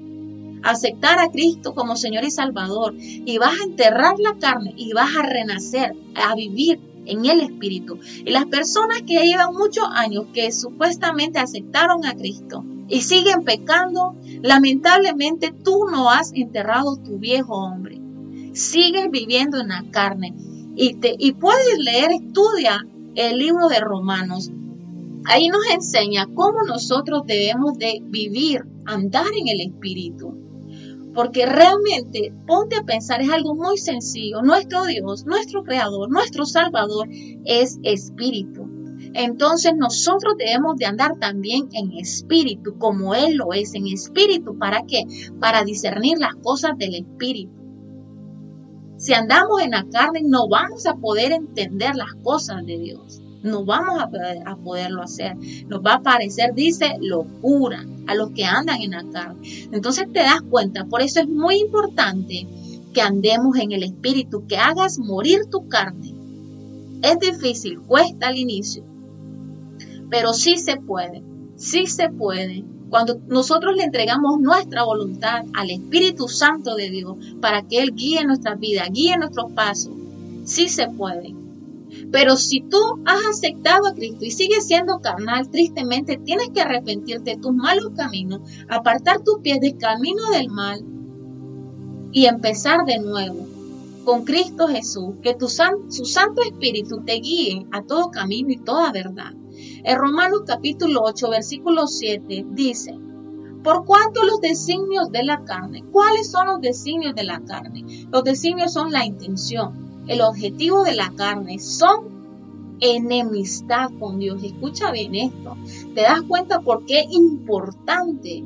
[0.63, 5.17] Aceptar a Cristo como Señor y Salvador y vas a enterrar la carne y vas
[5.17, 7.99] a renacer, a vivir en el Espíritu.
[8.25, 14.14] Y las personas que llevan muchos años que supuestamente aceptaron a Cristo y siguen pecando,
[14.42, 18.01] lamentablemente tú no has enterrado tu viejo hombre.
[18.53, 20.35] Sigues viviendo en la carne.
[20.77, 24.51] Y, te, y puedes leer, estudia el libro de Romanos.
[25.25, 30.35] Ahí nos enseña cómo nosotros debemos de vivir, andar en el Espíritu.
[31.14, 34.42] Porque realmente, ponte a pensar, es algo muy sencillo.
[34.42, 37.09] Nuestro Dios, nuestro Creador, nuestro Salvador
[37.44, 38.76] es Espíritu.
[39.19, 44.59] Entonces nosotros debemos de andar también en espíritu, como Él lo es, en espíritu.
[44.59, 45.05] ¿Para qué?
[45.41, 47.53] Para discernir las cosas del espíritu.
[48.99, 53.23] Si andamos en la carne, no vamos a poder entender las cosas de Dios.
[53.43, 54.11] No vamos a,
[54.51, 55.35] a poderlo hacer.
[55.67, 59.49] Nos va a parecer, dice, locura a los que andan en la carne.
[59.73, 62.47] Entonces te das cuenta, por eso es muy importante
[62.93, 66.15] que andemos en el espíritu, que hagas morir tu carne.
[67.03, 68.85] Es difícil, cuesta al inicio,
[70.11, 71.23] pero sí se puede,
[71.57, 72.64] sí se puede.
[72.88, 78.25] Cuando nosotros le entregamos nuestra voluntad al Espíritu Santo de Dios para que Él guíe
[78.25, 79.92] nuestra vida, guíe nuestros pasos,
[80.45, 81.35] sí se puede.
[82.12, 87.33] Pero si tú has aceptado a Cristo y sigues siendo carnal, tristemente tienes que arrepentirte
[87.33, 90.85] de tus malos caminos, apartar tus pies del camino del mal
[92.12, 93.47] y empezar de nuevo
[94.05, 98.92] con Cristo Jesús, que tu su Santo Espíritu te guíe a todo camino y toda
[98.92, 99.33] verdad.
[99.87, 102.99] En Romanos capítulo 8, versículo 7 dice,
[103.62, 107.85] por cuanto los designios de la carne, ¿cuáles son los designios de la carne?
[108.11, 110.05] Los designios son la intención.
[110.09, 114.42] El objetivo de la carne son enemistad con Dios.
[114.42, 115.57] Escucha bien esto.
[115.94, 118.42] Te das cuenta por qué es importante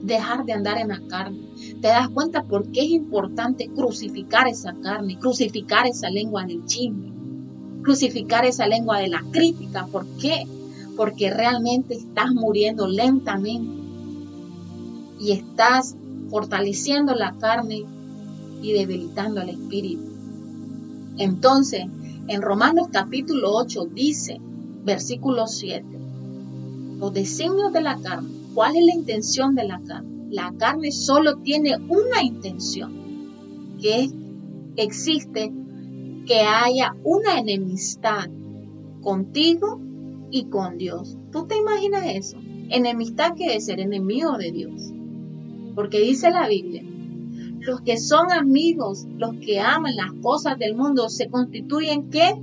[0.00, 1.50] dejar de andar en la carne.
[1.82, 7.12] Te das cuenta por qué es importante crucificar esa carne, crucificar esa lengua del chisme,
[7.82, 9.86] crucificar esa lengua de la crítica.
[9.86, 10.46] ¿Por qué?
[10.98, 13.70] Porque realmente estás muriendo lentamente
[15.20, 15.96] y estás
[16.28, 17.84] fortaleciendo la carne
[18.60, 20.02] y debilitando el espíritu.
[21.16, 21.84] Entonces,
[22.26, 24.40] en Romanos capítulo 8 dice,
[24.84, 25.86] versículo 7,
[26.98, 30.26] los designios de la carne, ¿cuál es la intención de la carne?
[30.30, 34.10] La carne solo tiene una intención, que
[34.74, 35.52] existe
[36.26, 38.28] que haya una enemistad
[39.00, 39.86] contigo
[40.30, 41.16] y con Dios.
[41.32, 42.38] ¿Tú te imaginas eso?
[42.70, 44.92] Enemistad quiere ser enemigo de Dios.
[45.74, 46.82] Porque dice la Biblia,
[47.60, 52.34] los que son amigos, los que aman las cosas del mundo, se constituyen ¿qué?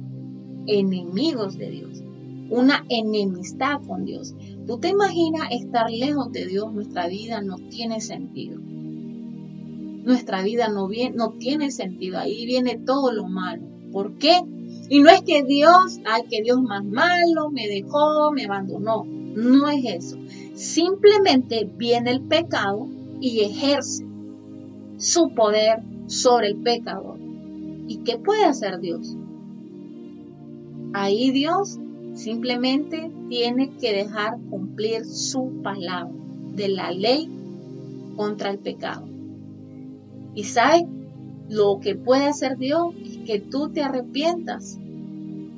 [0.67, 2.04] Enemigos de Dios.
[2.50, 4.36] Una enemistad con Dios.
[4.67, 6.71] ¿Tú te imaginas estar lejos de Dios?
[6.74, 8.60] Nuestra vida no tiene sentido.
[8.60, 12.19] Nuestra vida no, viene, no tiene sentido.
[12.19, 13.63] Ahí viene todo lo malo.
[13.91, 14.41] ¿Por qué?
[14.89, 19.06] Y no es que Dios, ay, que Dios más malo, me dejó, me abandonó.
[19.06, 20.17] No es eso.
[20.54, 22.88] Simplemente viene el pecado
[23.19, 24.06] y ejerce
[24.98, 27.17] su poder sobre el pecador.
[27.88, 29.15] ¿Y qué puede hacer Dios?
[30.94, 31.79] Ahí Dios
[32.13, 36.13] simplemente tiene que dejar cumplir su palabra
[36.54, 37.29] de la ley
[38.15, 39.06] contra el pecado.
[40.33, 40.88] Y sabe
[41.50, 42.93] lo que puede hacer Dios
[43.25, 44.79] que tú te arrepientas.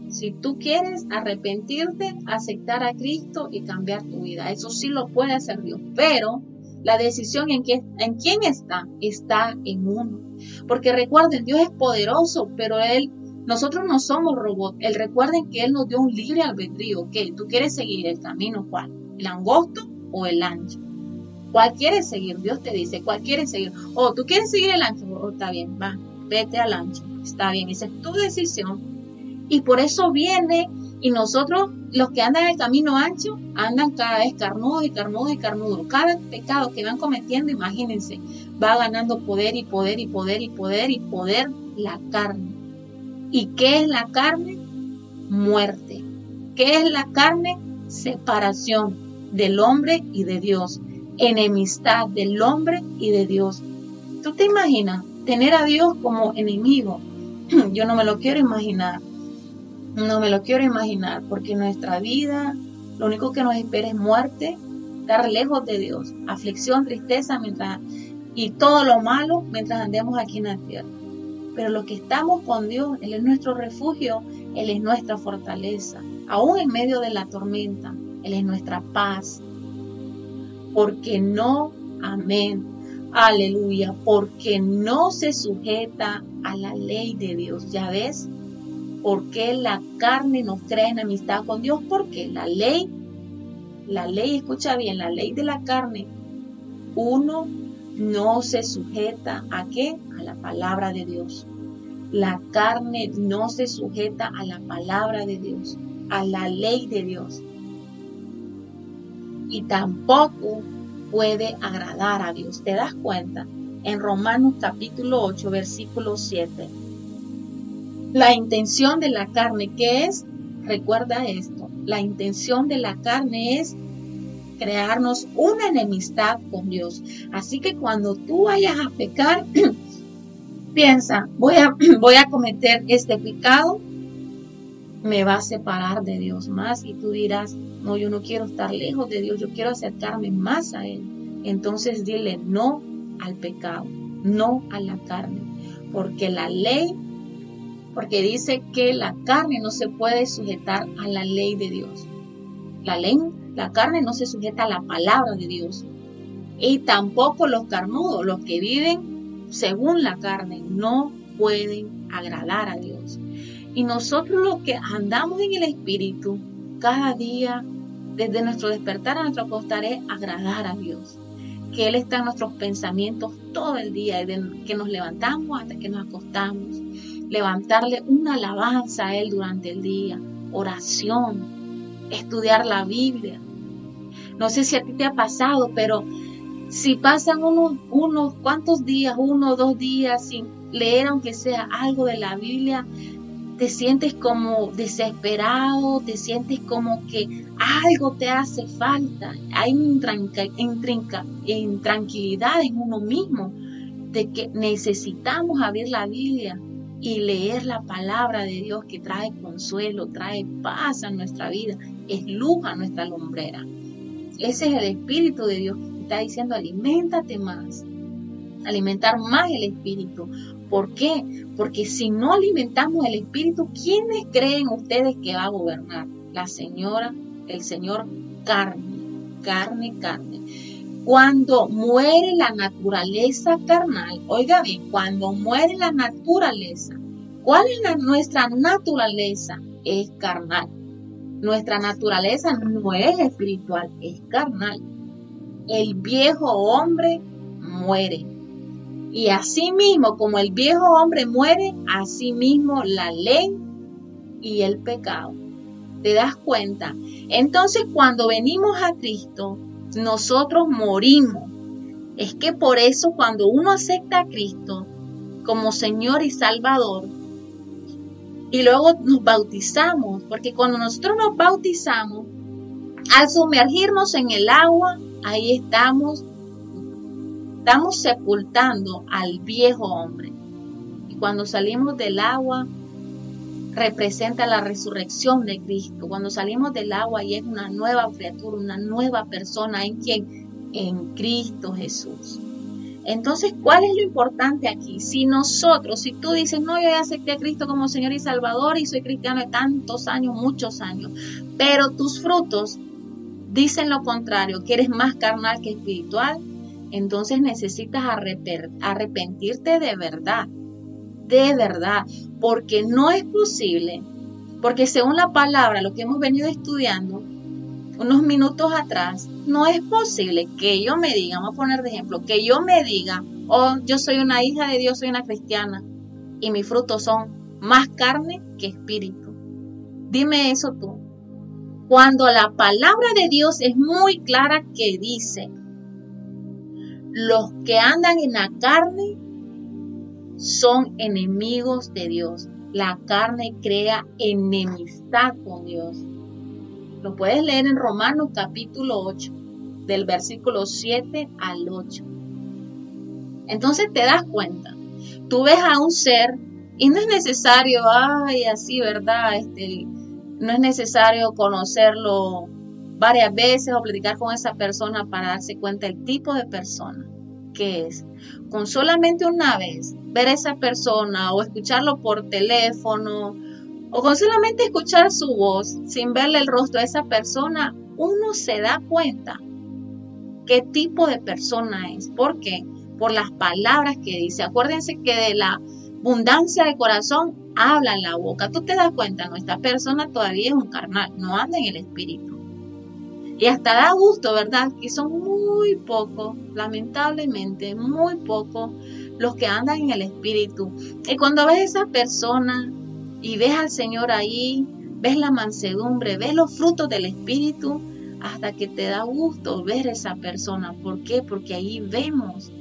[0.10, 5.34] Si tú quieres arrepentirte, aceptar a Cristo y cambiar tu vida, eso sí lo puede
[5.34, 6.42] hacer Dios, pero
[6.84, 7.64] la decisión en,
[7.98, 10.20] en quién está, está en uno.
[10.68, 13.12] Porque recuerden, Dios es poderoso, pero Él,
[13.46, 14.78] nosotros no somos robots.
[14.80, 17.10] Él recuerden que Él nos dio un libre albedrío.
[17.12, 17.34] ¿Qué?
[17.36, 18.94] ¿Tú quieres seguir el camino cuál?
[19.18, 19.82] ¿El angosto
[20.12, 20.87] o el ancho?
[21.58, 22.40] ¿Cuál quieres seguir?
[22.40, 23.74] Dios te dice, ¿cuál quieres seguir?
[23.96, 25.08] O oh, tú quieres seguir el ancho.
[25.08, 25.98] Oh, está bien, va,
[26.28, 27.02] vete al ancho.
[27.24, 28.80] Está bien, esa es tu decisión.
[29.50, 30.70] Y por eso viene
[31.02, 35.32] y nosotros, los que andan en el camino ancho, andan cada vez carnudo y carnudo
[35.32, 35.88] y carnudo.
[35.88, 38.20] Cada pecado que van cometiendo, imagínense,
[38.62, 42.52] va ganando poder y poder y poder y poder y poder la carne.
[43.32, 44.60] ¿Y qué es la carne?
[45.32, 46.04] Muerte.
[46.56, 47.58] ¿Qué es la carne?
[47.88, 48.96] Separación
[49.32, 50.82] del hombre y de Dios.
[51.18, 53.62] Enemistad del hombre y de Dios.
[54.24, 57.00] ¿Tú te imaginas tener a Dios como enemigo?
[57.74, 59.02] Yo no me lo quiero imaginar.
[59.96, 62.56] No me lo quiero imaginar porque nuestra vida
[62.98, 64.58] lo único que nos espera es muerte,
[65.02, 67.80] estar lejos de Dios, aflicción, tristeza mientras,
[68.34, 70.90] y todo lo malo mientras andemos aquí en la tierra.
[71.56, 74.24] Pero los que estamos con Dios, Él es nuestro refugio,
[74.56, 76.02] Él es nuestra fortaleza.
[76.28, 77.94] Aún en medio de la tormenta,
[78.24, 79.42] Él es nuestra paz.
[80.78, 81.72] Porque no,
[82.04, 87.72] amén, aleluya, porque no se sujeta a la ley de Dios.
[87.72, 88.30] ¿Ya ves?
[89.02, 91.82] ¿Por qué la carne nos trae en amistad con Dios?
[91.90, 92.88] Porque la ley,
[93.88, 96.06] la ley, escucha bien, la ley de la carne,
[96.94, 97.48] uno
[97.96, 99.98] no se sujeta a qué?
[100.20, 101.48] A la palabra de Dios.
[102.12, 105.76] La carne no se sujeta a la palabra de Dios,
[106.12, 107.42] a la ley de Dios.
[109.50, 110.62] Y tampoco
[111.12, 112.64] puede agradar a Dios.
[112.64, 113.48] ¿Te das cuenta?
[113.84, 116.68] En Romanos capítulo 8, versículo 7
[118.14, 120.26] la intención de la carne, ¿qué es?
[120.64, 123.76] Recuerda esto, la intención de la carne es
[124.58, 127.04] crearnos una enemistad con Dios.
[127.32, 129.46] Así que cuando tú vayas a pecar,
[130.74, 133.80] piensa, voy a, voy a cometer este pecado,
[135.08, 138.74] me va a separar de Dios más y tú dirás, no, yo no quiero estar
[138.74, 141.42] lejos de Dios, yo quiero acercarme más a Él.
[141.44, 142.82] Entonces dile no
[143.20, 143.86] al pecado,
[144.24, 145.42] no a la carne,
[145.92, 146.94] porque la ley
[147.98, 152.06] porque dice que la carne no se puede sujetar a la ley de Dios.
[152.84, 153.18] La ley,
[153.56, 155.84] la carne no se sujeta a la palabra de Dios.
[156.60, 162.97] Y tampoco los carnudos, los que viven según la carne, no pueden agradar a Dios.
[163.78, 166.40] Y nosotros los que andamos en el Espíritu,
[166.80, 167.64] cada día,
[168.16, 171.20] desde nuestro despertar a nuestro acostar, es agradar a Dios.
[171.76, 175.90] Que Él está en nuestros pensamientos todo el día, desde que nos levantamos hasta que
[175.90, 176.76] nos acostamos
[177.30, 180.20] levantarle una alabanza a Él durante el día,
[180.52, 183.40] oración, estudiar la Biblia.
[184.40, 186.04] No sé si a ti te ha pasado, pero
[186.70, 192.06] si pasan unos, unos cuantos días, uno o dos días sin leer aunque sea algo
[192.06, 192.88] de la Biblia,
[193.58, 199.34] te sientes como desesperado, te sientes como que algo te hace falta.
[199.54, 199.72] Hay
[201.46, 203.52] intranquilidad en uno mismo
[204.12, 206.60] de que necesitamos abrir la Biblia
[207.02, 211.78] y leer la palabra de Dios que trae consuelo, trae paz a nuestra vida,
[212.08, 213.66] es luz a nuestra lumbrera.
[214.40, 217.84] Ese es el Espíritu de Dios que está diciendo, aliméntate más,
[218.66, 220.30] alimentar más el Espíritu.
[220.70, 221.46] ¿Por qué?
[221.56, 226.08] Porque si no alimentamos el Espíritu, ¿quiénes creen ustedes que va a gobernar?
[226.34, 227.14] La señora,
[227.48, 228.06] el Señor
[228.44, 228.84] carne,
[229.44, 230.42] carne, carne.
[231.06, 236.96] Cuando muere la naturaleza carnal, oiga bien, cuando muere la naturaleza,
[237.44, 239.62] ¿cuál es nuestra naturaleza?
[239.86, 240.68] Es carnal.
[241.40, 244.82] Nuestra naturaleza no es espiritual, es carnal.
[245.70, 247.22] El viejo hombre
[247.60, 248.37] muere.
[249.12, 253.56] Y así mismo, como el viejo hombre muere, así mismo la ley
[254.42, 255.34] y el pecado.
[256.04, 256.94] ¿Te das cuenta?
[257.30, 259.58] Entonces, cuando venimos a Cristo,
[259.96, 261.44] nosotros morimos.
[262.18, 264.86] Es que por eso cuando uno acepta a Cristo
[265.46, 267.06] como Señor y Salvador,
[268.50, 272.26] y luego nos bautizamos, porque cuando nosotros nos bautizamos,
[273.16, 276.24] al sumergirnos en el agua, ahí estamos,
[277.68, 280.32] estamos sepultando al viejo hombre.
[281.10, 282.66] Y cuando salimos del agua,
[283.74, 286.08] representa la resurrección de Cristo.
[286.08, 291.14] Cuando salimos del agua y es una nueva criatura, una nueva persona en quien, en
[291.14, 292.40] Cristo Jesús.
[293.04, 295.02] Entonces, ¿cuál es lo importante aquí?
[295.02, 298.78] Si nosotros, si tú dices, no, yo ya acepté a Cristo como Señor y Salvador
[298.78, 301.12] y soy cristiano de tantos años, muchos años,
[301.58, 302.80] pero tus frutos
[303.52, 306.40] dicen lo contrario, que eres más carnal que espiritual,
[306.92, 308.04] entonces necesitas
[308.82, 310.48] arrepentirte de verdad
[311.28, 312.06] de verdad,
[312.40, 314.02] porque no es posible,
[314.62, 317.22] porque según la palabra, lo que hemos venido estudiando,
[318.00, 322.22] unos minutos atrás, no es posible que yo me diga, vamos a poner de ejemplo,
[322.24, 325.84] que yo me diga, oh, yo soy una hija de Dios, soy una cristiana,
[326.40, 329.34] y mis frutos son más carne que espíritu.
[330.10, 331.00] Dime eso tú.
[331.90, 335.50] Cuando la palabra de Dios es muy clara que dice,
[337.20, 339.18] los que andan en la carne
[340.38, 342.48] son enemigos de Dios.
[342.74, 345.98] La carne crea enemistad con Dios.
[347.02, 349.34] Lo puedes leer en Romanos capítulo 8,
[349.88, 352.04] del versículo 7 al 8.
[353.48, 354.76] Entonces te das cuenta,
[355.28, 356.38] tú ves a un ser
[356.78, 359.38] y no es necesario, ay, así, ¿verdad?
[359.40, 362.48] Este, no es necesario conocerlo
[362.98, 367.06] varias veces o platicar con esa persona para darse cuenta del tipo de persona
[367.54, 368.06] que es.
[368.50, 373.36] Con solamente una vez ver a esa persona o escucharlo por teléfono
[373.90, 378.62] o con solamente escuchar su voz sin verle el rostro a esa persona, uno se
[378.62, 379.40] da cuenta
[380.46, 382.10] qué tipo de persona es.
[382.10, 382.64] ¿Por qué?
[382.98, 384.44] Por las palabras que dice.
[384.44, 385.60] Acuérdense que de la
[386.00, 388.52] abundancia de corazón habla en la boca.
[388.52, 392.37] Tú te das cuenta, nuestra persona todavía es un carnal, no anda en el espíritu.
[393.38, 394.72] Y hasta da gusto, ¿verdad?
[394.82, 398.72] Que son muy pocos, lamentablemente, muy pocos
[399.20, 400.72] los que andan en el espíritu.
[401.08, 402.72] Y cuando ves a esa persona
[403.22, 404.66] y ves al Señor ahí,
[405.00, 407.82] ves la mansedumbre, ves los frutos del espíritu,
[408.22, 410.74] hasta que te da gusto ver a esa persona.
[410.74, 411.22] ¿Por qué?
[411.22, 412.52] Porque ahí vemos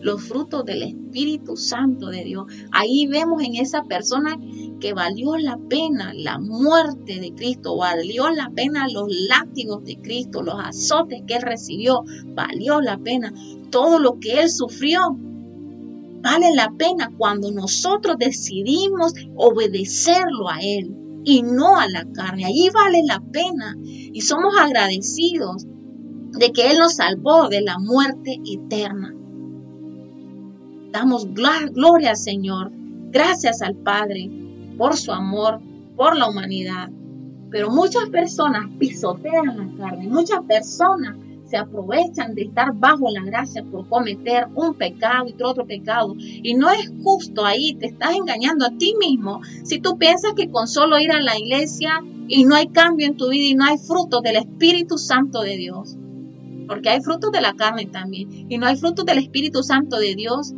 [0.00, 2.46] los frutos del Espíritu Santo de Dios.
[2.70, 4.38] Ahí vemos en esa persona
[4.80, 10.42] que valió la pena la muerte de Cristo, valió la pena los látigos de Cristo,
[10.42, 12.04] los azotes que él recibió,
[12.34, 13.32] valió la pena
[13.70, 15.16] todo lo que él sufrió.
[16.22, 22.44] Vale la pena cuando nosotros decidimos obedecerlo a él y no a la carne.
[22.44, 25.66] Allí vale la pena y somos agradecidos
[26.38, 29.14] de que Él nos salvó de la muerte eterna.
[30.92, 32.70] Damos gloria al Señor,
[33.10, 34.30] gracias al Padre
[34.76, 35.60] por su amor,
[35.96, 36.90] por la humanidad.
[37.50, 41.16] Pero muchas personas pisotean la carne, muchas personas
[41.46, 46.14] se aprovechan de estar bajo la gracia por cometer un pecado y otro pecado.
[46.18, 50.50] Y no es justo ahí, te estás engañando a ti mismo si tú piensas que
[50.50, 53.64] con solo ir a la iglesia y no hay cambio en tu vida y no
[53.64, 55.96] hay frutos del Espíritu Santo de Dios.
[56.66, 58.46] Porque hay frutos de la carne también.
[58.50, 60.52] Y no hay frutos del Espíritu Santo de Dios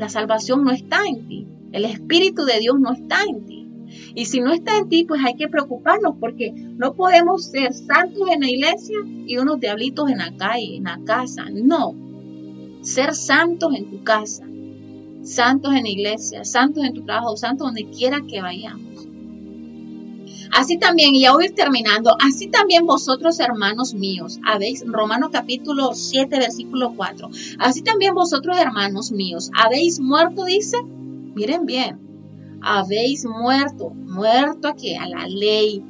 [0.00, 1.46] la salvación no está en ti.
[1.72, 3.66] El Espíritu de Dios no está en ti.
[4.14, 8.28] Y si no está en ti, pues hay que preocuparnos porque no podemos ser santos
[8.30, 11.46] en la iglesia y unos diablitos en la calle, en la casa.
[11.52, 11.94] No.
[12.82, 14.44] Ser santos en tu casa,
[15.22, 18.90] santos en la iglesia, santos en tu trabajo, santos donde quiera que vayamos.
[20.52, 26.38] Así también, y ya voy terminando, así también vosotros, hermanos míos, habéis, Romanos capítulo 7,
[26.38, 30.78] versículo 4, así también vosotros, hermanos míos, habéis muerto, dice,
[31.34, 31.98] miren bien,
[32.62, 35.82] habéis muerto, muerto aquí, a la ley,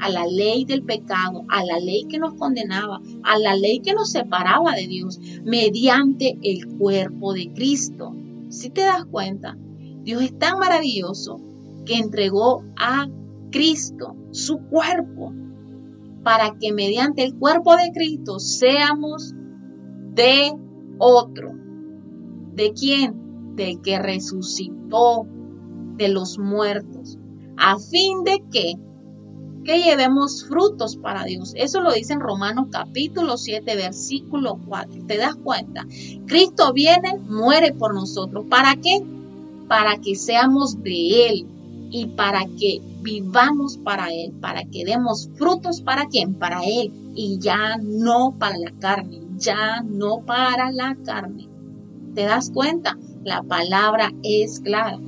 [0.00, 3.92] a la ley del pecado, a la ley que nos condenaba, a la ley que
[3.94, 8.14] nos separaba de Dios, mediante el cuerpo de Cristo.
[8.48, 9.56] Si te das cuenta,
[10.02, 11.40] Dios es tan maravilloso
[11.86, 13.08] que entregó a
[13.50, 15.32] Cristo, su cuerpo,
[16.22, 19.34] para que mediante el cuerpo de Cristo seamos
[20.14, 20.52] de
[20.98, 21.52] otro.
[22.54, 23.21] ¿De quién?
[23.54, 25.26] Del que resucitó
[25.96, 27.18] de los muertos,
[27.56, 28.76] a fin de que
[29.64, 31.52] que llevemos frutos para Dios.
[31.56, 35.06] Eso lo dice en Romanos capítulo 7, versículo 4.
[35.06, 35.86] ¿Te das cuenta?
[36.26, 38.44] Cristo viene, muere por nosotros.
[38.48, 39.02] ¿Para qué?
[39.68, 41.46] Para que seamos de Él
[41.90, 47.38] y para que vivamos para Él, para que demos frutos para quién, para Él y
[47.38, 51.48] ya no para la carne, ya no para la carne.
[52.14, 52.96] ¿Te das cuenta?
[53.24, 54.98] La palabra es clara,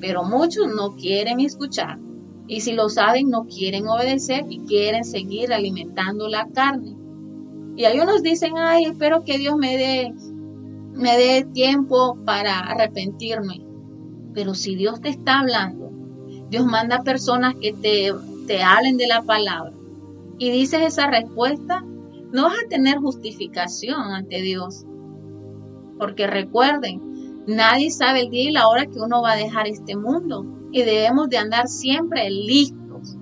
[0.00, 1.98] pero muchos no quieren escuchar
[2.50, 6.96] y si lo saben no quieren obedecer y quieren seguir alimentando la carne.
[7.76, 10.12] Y hay unos dicen, ay, espero que Dios me dé,
[10.92, 13.64] me dé tiempo para arrepentirme.
[14.34, 15.92] Pero si Dios te está hablando,
[16.48, 18.12] Dios manda personas que te,
[18.48, 19.72] te hablen de la palabra
[20.40, 21.84] y dices esa respuesta,
[22.32, 24.86] no vas a tener justificación ante Dios.
[25.98, 27.09] Porque recuerden,
[27.50, 30.82] nadie sabe el día y la hora que uno va a dejar este mundo y
[30.82, 33.16] debemos de andar siempre listos.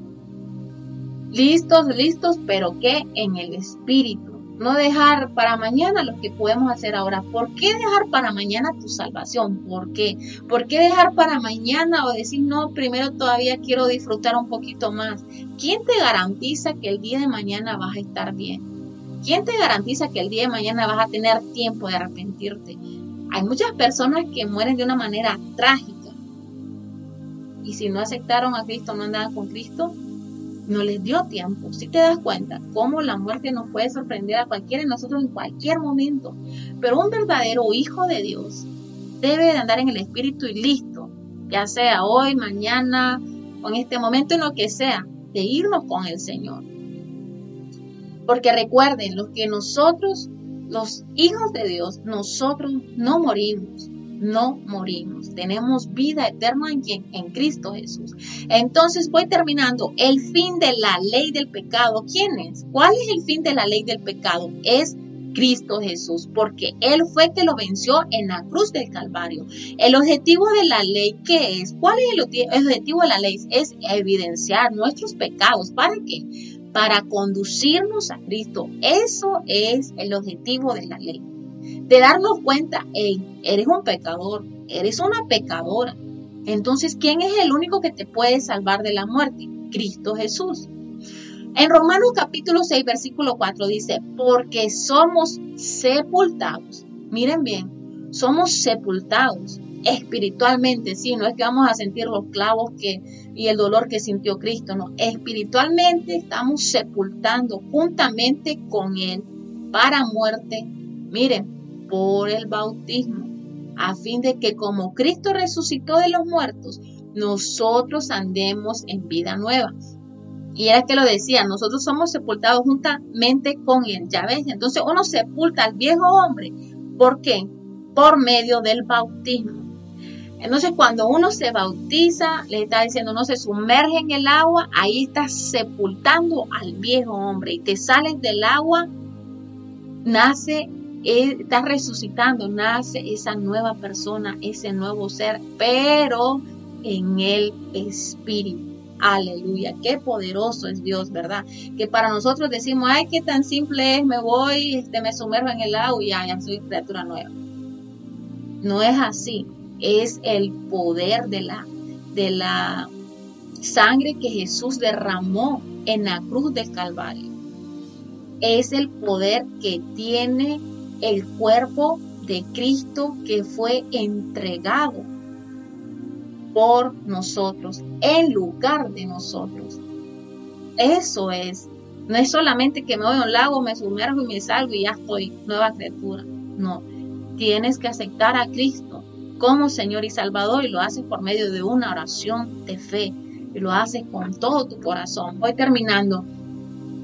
[1.30, 4.26] Listos, listos, pero que en el espíritu.
[4.58, 7.22] no dejar para mañana lo que podemos hacer ahora.
[7.22, 9.58] ¿Por qué dejar para mañana tu salvación?
[9.68, 10.18] ¿Por qué?
[10.48, 15.24] ¿Por qué dejar para mañana o decir, no, primero todavía quiero disfrutar un poquito más?
[15.58, 19.20] ¿Quién te garantiza que el día de mañana vas a estar bien?
[19.24, 22.76] ¿Quién te garantiza que el día de mañana vas a tener tiempo de arrepentirte?
[23.32, 26.10] Hay muchas personas que mueren de una manera trágica.
[27.64, 29.92] Y si no aceptaron a Cristo, no andaban con Cristo,
[30.68, 31.72] no les dio tiempo.
[31.72, 35.28] Si te das cuenta cómo la muerte nos puede sorprender a cualquiera de nosotros en
[35.28, 36.34] cualquier momento.
[36.80, 38.66] Pero un verdadero hijo de Dios
[39.20, 41.10] debe de andar en el Espíritu y listo,
[41.48, 43.20] ya sea hoy, mañana
[43.62, 46.62] o en este momento, en lo que sea, de irnos con el Señor.
[48.26, 50.28] Porque recuerden, los que nosotros,
[50.68, 53.90] los hijos de Dios, nosotros no morimos
[54.20, 55.34] no morimos.
[55.34, 58.14] Tenemos vida eterna en, en Cristo Jesús.
[58.48, 59.92] Entonces voy terminando.
[59.96, 62.66] El fin de la ley del pecado, ¿quién es?
[62.72, 64.50] ¿Cuál es el fin de la ley del pecado?
[64.64, 64.96] Es
[65.34, 69.46] Cristo Jesús, porque Él fue que lo venció en la cruz del Calvario.
[69.78, 71.74] El objetivo de la ley, ¿qué es?
[71.78, 73.38] ¿Cuál es el objetivo de la ley?
[73.50, 75.70] Es evidenciar nuestros pecados.
[75.70, 76.47] ¿Para qué?
[76.78, 78.68] Para conducirnos a Cristo.
[78.82, 81.20] Eso es el objetivo de la ley
[81.60, 85.96] de darnos cuenta, hey, eres un pecador, eres una pecadora.
[86.46, 89.48] Entonces, ¿quién es el único que te puede salvar de la muerte?
[89.72, 90.68] Cristo Jesús.
[91.56, 96.86] En Romanos capítulo 6, versículo 4 dice, porque somos sepultados.
[97.10, 103.30] Miren bien, somos sepultados espiritualmente, sí, no es que vamos a sentir los clavos que,
[103.34, 109.22] y el dolor que sintió Cristo, no, espiritualmente estamos sepultando juntamente con Él
[109.70, 110.64] para muerte.
[110.64, 113.26] Miren, por el bautismo,
[113.76, 116.80] a fin de que como Cristo resucitó de los muertos,
[117.14, 119.72] nosotros andemos en vida nueva.
[120.54, 125.04] Y era que lo decía, nosotros somos sepultados juntamente con Él, ya ves, entonces uno
[125.04, 126.52] sepulta al viejo hombre,
[126.98, 127.48] ¿por qué?
[127.94, 129.67] Por medio del bautismo.
[130.40, 135.04] Entonces cuando uno se bautiza, le está diciendo, uno se sumerge en el agua, ahí
[135.04, 138.86] estás sepultando al viejo hombre y te sales del agua,
[140.04, 140.68] nace
[141.04, 146.40] está resucitando, nace esa nueva persona, ese nuevo ser, pero
[146.82, 148.68] en el Espíritu.
[149.00, 151.44] Aleluya, qué poderoso es Dios, ¿verdad?
[151.76, 155.60] Que para nosotros decimos, ay, qué tan simple es, me voy, este, me sumerjo en
[155.60, 157.30] el agua y ya soy criatura nueva.
[158.60, 159.46] No es así,
[159.80, 161.66] es el poder de la,
[162.14, 162.88] de la
[163.60, 167.30] sangre que Jesús derramó en la cruz del Calvario.
[168.40, 170.60] Es el poder que tiene
[171.00, 175.02] el cuerpo de Cristo que fue entregado
[176.52, 179.78] por nosotros, en lugar de nosotros.
[180.76, 181.68] Eso es.
[182.06, 184.84] No es solamente que me voy a un lago, me sumerjo y me salgo y
[184.84, 186.24] ya estoy nueva criatura.
[186.24, 186.82] No.
[187.36, 188.87] Tienes que aceptar a Cristo
[189.38, 193.12] como Señor y Salvador y lo haces por medio de una oración de fe
[193.54, 195.38] y lo haces con todo tu corazón.
[195.40, 196.24] Voy terminando.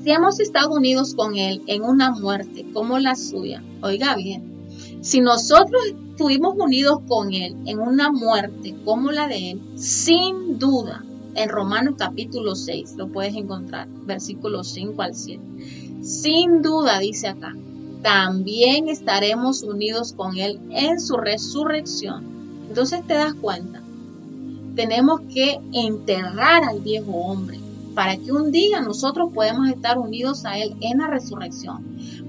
[0.03, 4.55] Si hemos estado unidos con Él en una muerte como la suya, oiga bien,
[5.01, 11.05] si nosotros estuvimos unidos con Él en una muerte como la de Él, sin duda,
[11.35, 15.43] en Romanos capítulo 6, lo puedes encontrar, versículos 5 al 7.
[16.03, 17.55] Sin duda, dice acá,
[18.05, 22.23] también estaremos unidos con Él en su resurrección.
[22.69, 23.81] Entonces te das cuenta,
[24.77, 27.59] tenemos que enterrar al viejo hombre
[27.95, 31.83] para que un día nosotros podamos estar unidos a Él en la resurrección.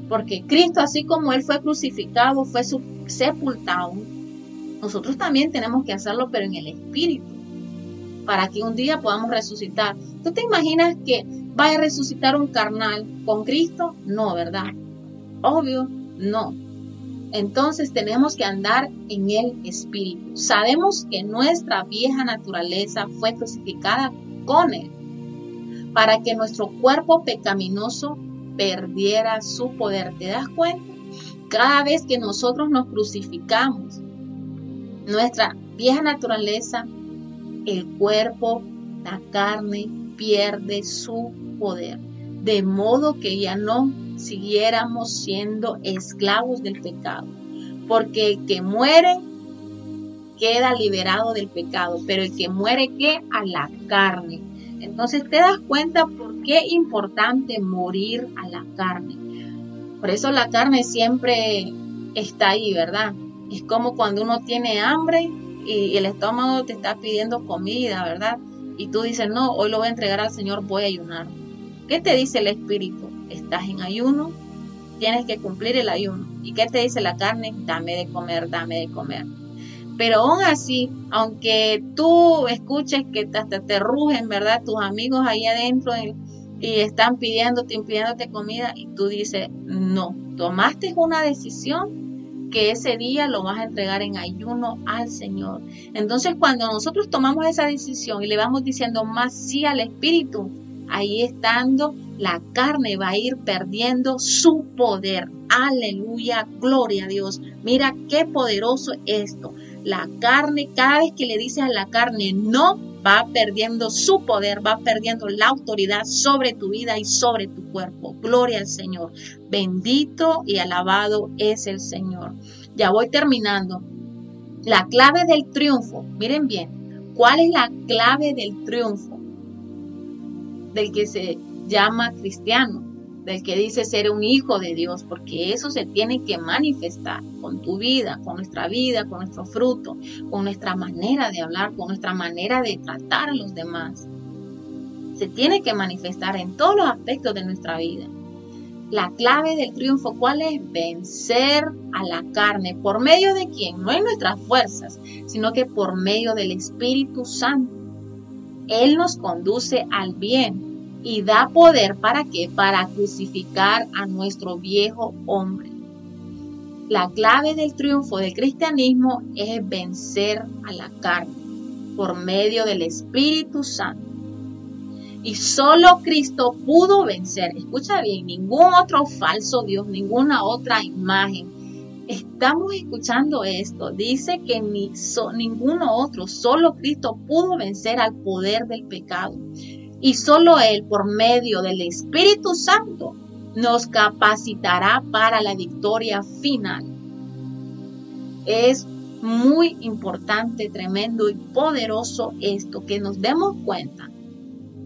[0.07, 2.61] Porque Cristo, así como Él fue crucificado, fue
[3.07, 3.95] sepultado,
[4.81, 7.25] nosotros también tenemos que hacerlo, pero en el Espíritu,
[8.25, 9.97] para que un día podamos resucitar.
[10.23, 13.93] ¿Tú te imaginas que vaya a resucitar un carnal con Cristo?
[14.05, 14.67] No, ¿verdad?
[15.45, 15.87] Obvio,
[16.17, 16.55] no.
[17.31, 20.35] Entonces tenemos que andar en el Espíritu.
[20.35, 24.11] Sabemos que nuestra vieja naturaleza fue crucificada
[24.45, 24.91] con Él
[25.93, 28.17] para que nuestro cuerpo pecaminoso
[28.57, 30.13] perdiera su poder.
[30.17, 30.83] ¿Te das cuenta?
[31.49, 33.99] Cada vez que nosotros nos crucificamos,
[35.05, 36.87] nuestra vieja naturaleza,
[37.65, 38.63] el cuerpo,
[39.03, 39.87] la carne,
[40.17, 41.99] pierde su poder.
[42.43, 43.91] De modo que ya no
[44.25, 47.27] siguiéramos siendo esclavos del pecado.
[47.87, 49.17] Porque el que muere
[50.37, 54.41] queda liberado del pecado, pero el que muere que a la carne
[54.85, 59.15] entonces te das cuenta por qué es importante morir a la carne.
[59.99, 61.71] Por eso la carne siempre
[62.13, 63.13] está ahí, ¿verdad?
[63.51, 65.29] Es como cuando uno tiene hambre
[65.65, 68.37] y el estómago te está pidiendo comida, ¿verdad?
[68.77, 71.27] Y tú dices, no, hoy lo voy a entregar al Señor, voy a ayunar.
[71.87, 73.04] ¿Qué te dice el Espíritu?
[73.29, 74.31] ¿Estás en ayuno?
[74.99, 76.25] tienes que cumplir el ayuno.
[76.43, 77.53] ¿Y qué te dice la carne?
[77.65, 79.25] Dame de comer, dame de comer.
[79.97, 84.61] Pero aún así, aunque tú escuches que hasta te rugen, ¿verdad?
[84.63, 85.93] Tus amigos ahí adentro
[86.59, 93.27] y están pidiéndote, pidiéndote comida y tú dices, no, tomaste una decisión que ese día
[93.27, 95.61] lo vas a entregar en ayuno al Señor.
[95.93, 100.51] Entonces cuando nosotros tomamos esa decisión y le vamos diciendo más sí al Espíritu,
[100.89, 105.27] ahí estando la carne va a ir perdiendo su poder.
[105.49, 107.41] Aleluya, gloria a Dios.
[107.61, 109.53] Mira qué poderoso esto.
[109.83, 114.65] La carne, cada vez que le dices a la carne no, va perdiendo su poder,
[114.65, 118.15] va perdiendo la autoridad sobre tu vida y sobre tu cuerpo.
[118.21, 119.11] Gloria al Señor.
[119.49, 122.33] Bendito y alabado es el Señor.
[122.75, 123.83] Ya voy terminando.
[124.63, 129.14] La clave del triunfo, miren bien, ¿cuál es la clave del triunfo?
[130.75, 132.83] Del que se llama cristiano,
[133.25, 137.61] del que dice ser un hijo de Dios, porque eso se tiene que manifestar con
[137.61, 139.97] tu vida, con nuestra vida, con nuestro fruto,
[140.29, 144.07] con nuestra manera de hablar, con nuestra manera de tratar a los demás.
[145.15, 148.05] Se tiene que manifestar en todos los aspectos de nuestra vida.
[148.91, 150.71] La clave del triunfo, ¿cuál es?
[150.71, 152.75] Vencer a la carne.
[152.75, 153.81] ¿Por medio de quién?
[153.81, 157.74] No en nuestras fuerzas, sino que por medio del Espíritu Santo.
[158.67, 162.49] Él nos conduce al bien, y da poder para qué?
[162.53, 165.69] Para crucificar a nuestro viejo hombre.
[166.89, 171.33] La clave del triunfo del cristianismo es vencer a la carne
[171.95, 174.01] por medio del Espíritu Santo.
[175.21, 181.54] Y solo Cristo pudo vencer, escucha bien, ningún otro falso Dios, ninguna otra imagen.
[182.07, 183.91] Estamos escuchando esto.
[183.91, 184.91] Dice que ni
[185.35, 189.35] ninguno otro, solo Cristo pudo vencer al poder del pecado
[190.01, 193.15] y solo Él, por medio del Espíritu Santo,
[193.55, 196.85] nos capacitará para la victoria final.
[198.45, 198.85] Es
[199.21, 204.11] muy importante, tremendo y poderoso esto, que nos demos cuenta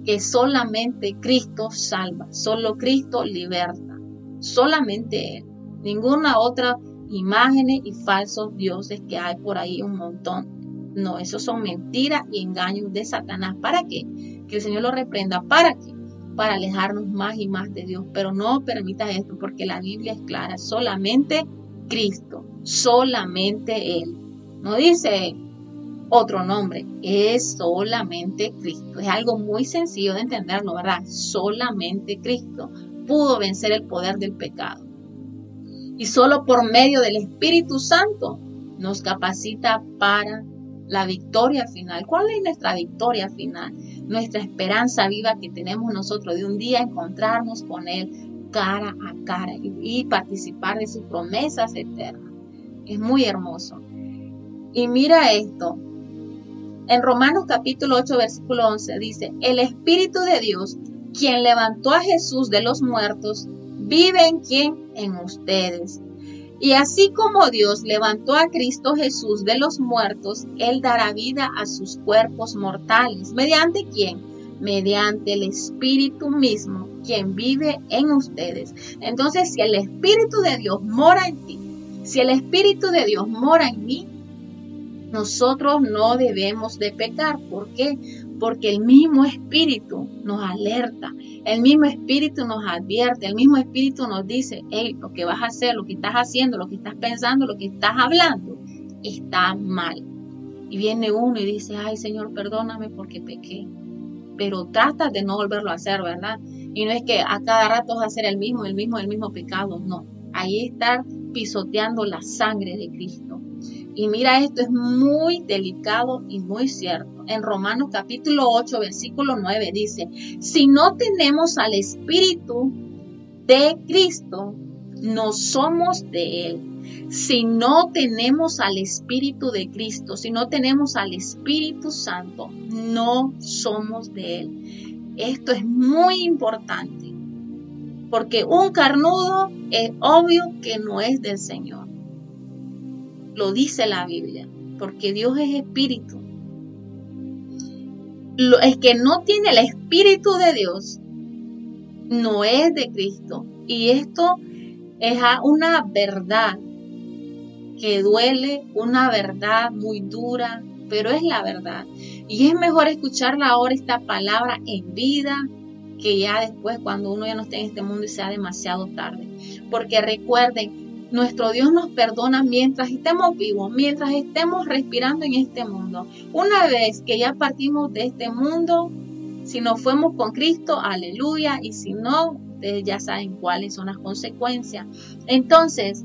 [0.05, 3.97] que solamente Cristo salva, solo Cristo liberta,
[4.39, 5.45] solamente Él,
[5.81, 6.77] ninguna otra
[7.09, 10.93] imagen y falsos dioses que hay por ahí un montón.
[10.95, 13.55] No, esos son mentiras y engaños de Satanás.
[13.61, 14.05] ¿Para qué?
[14.49, 15.41] que el Señor lo reprenda.
[15.41, 15.93] ¿Para qué?
[16.35, 18.05] Para alejarnos más y más de Dios.
[18.13, 20.57] Pero no permitas esto porque la Biblia es clara.
[20.57, 21.45] Solamente
[21.87, 22.45] Cristo.
[22.63, 24.15] Solamente Él.
[24.61, 25.35] No dice
[26.09, 26.85] otro nombre.
[27.01, 28.99] Es solamente Cristo.
[28.99, 31.05] Es algo muy sencillo de entenderlo, ¿verdad?
[31.05, 32.69] Solamente Cristo
[33.07, 34.88] pudo vencer el poder del pecado.
[35.99, 38.39] Y solo por medio del Espíritu Santo
[38.77, 40.45] nos capacita para
[40.87, 42.07] la victoria final.
[42.07, 43.73] ¿Cuál es nuestra victoria final?
[44.07, 49.51] Nuestra esperanza viva que tenemos nosotros de un día encontrarnos con Él cara a cara
[49.61, 52.31] y, participar de sus promesas eternas.
[52.85, 53.81] Es muy hermoso.
[54.71, 55.77] Y mira esto.
[56.87, 60.77] En Romanos capítulo 8, versículo 11 dice, el Espíritu de Dios,
[61.13, 63.49] quien levantó a Jesús de los muertos,
[63.89, 64.91] vive en quien?
[64.95, 65.99] En ustedes.
[66.61, 71.65] Y así como Dios levantó a Cristo Jesús de los muertos, Él dará vida a
[71.65, 73.33] sus cuerpos mortales.
[73.33, 74.21] ¿Mediante quién?
[74.59, 78.73] Mediante el Espíritu mismo, quien vive en ustedes.
[78.99, 81.59] Entonces, si el Espíritu de Dios mora en ti,
[82.03, 84.07] si el Espíritu de Dios mora en mí,
[85.11, 87.39] nosotros no debemos de pecar.
[87.49, 87.97] ¿Por qué?
[88.39, 91.13] Porque el mismo Espíritu nos alerta,
[91.45, 95.47] el mismo Espíritu nos advierte, el mismo Espíritu nos dice, hey, lo que vas a
[95.47, 98.57] hacer, lo que estás haciendo, lo que estás pensando, lo que estás hablando,
[99.03, 100.03] está mal.
[100.69, 103.67] Y viene uno y dice, ay Señor, perdóname porque pequé.
[104.37, 106.39] Pero trata de no volverlo a hacer, ¿verdad?
[106.73, 109.07] Y no es que a cada rato vas a hacer el mismo, el mismo, el
[109.07, 110.05] mismo pecado, no.
[110.33, 113.41] Ahí estar pisoteando la sangre de Cristo.
[113.95, 117.25] Y mira, esto es muy delicado y muy cierto.
[117.27, 120.07] En Romanos capítulo 8, versículo 9 dice,
[120.39, 122.71] si no tenemos al Espíritu
[123.45, 124.53] de Cristo,
[125.01, 127.09] no somos de Él.
[127.09, 134.13] Si no tenemos al Espíritu de Cristo, si no tenemos al Espíritu Santo, no somos
[134.13, 135.13] de Él.
[135.17, 137.13] Esto es muy importante,
[138.09, 141.88] porque un carnudo es obvio que no es del Señor
[143.39, 146.19] lo dice la Biblia, porque Dios es espíritu.
[148.35, 153.45] Lo, es que no tiene el espíritu de Dios, no es de Cristo.
[153.65, 154.35] Y esto
[154.99, 156.59] es una verdad
[157.79, 161.85] que duele, una verdad muy dura, pero es la verdad.
[162.27, 165.47] Y es mejor escucharla ahora esta palabra en vida
[165.97, 169.27] que ya después cuando uno ya no esté en este mundo y sea demasiado tarde.
[169.71, 176.07] porque recuerden, nuestro Dios nos perdona mientras estemos vivos, mientras estemos respirando en este mundo.
[176.33, 178.91] Una vez que ya partimos de este mundo,
[179.43, 183.97] si nos fuimos con Cristo, aleluya, y si no, ustedes ya saben cuáles son las
[183.97, 184.85] consecuencias.
[185.25, 186.03] Entonces,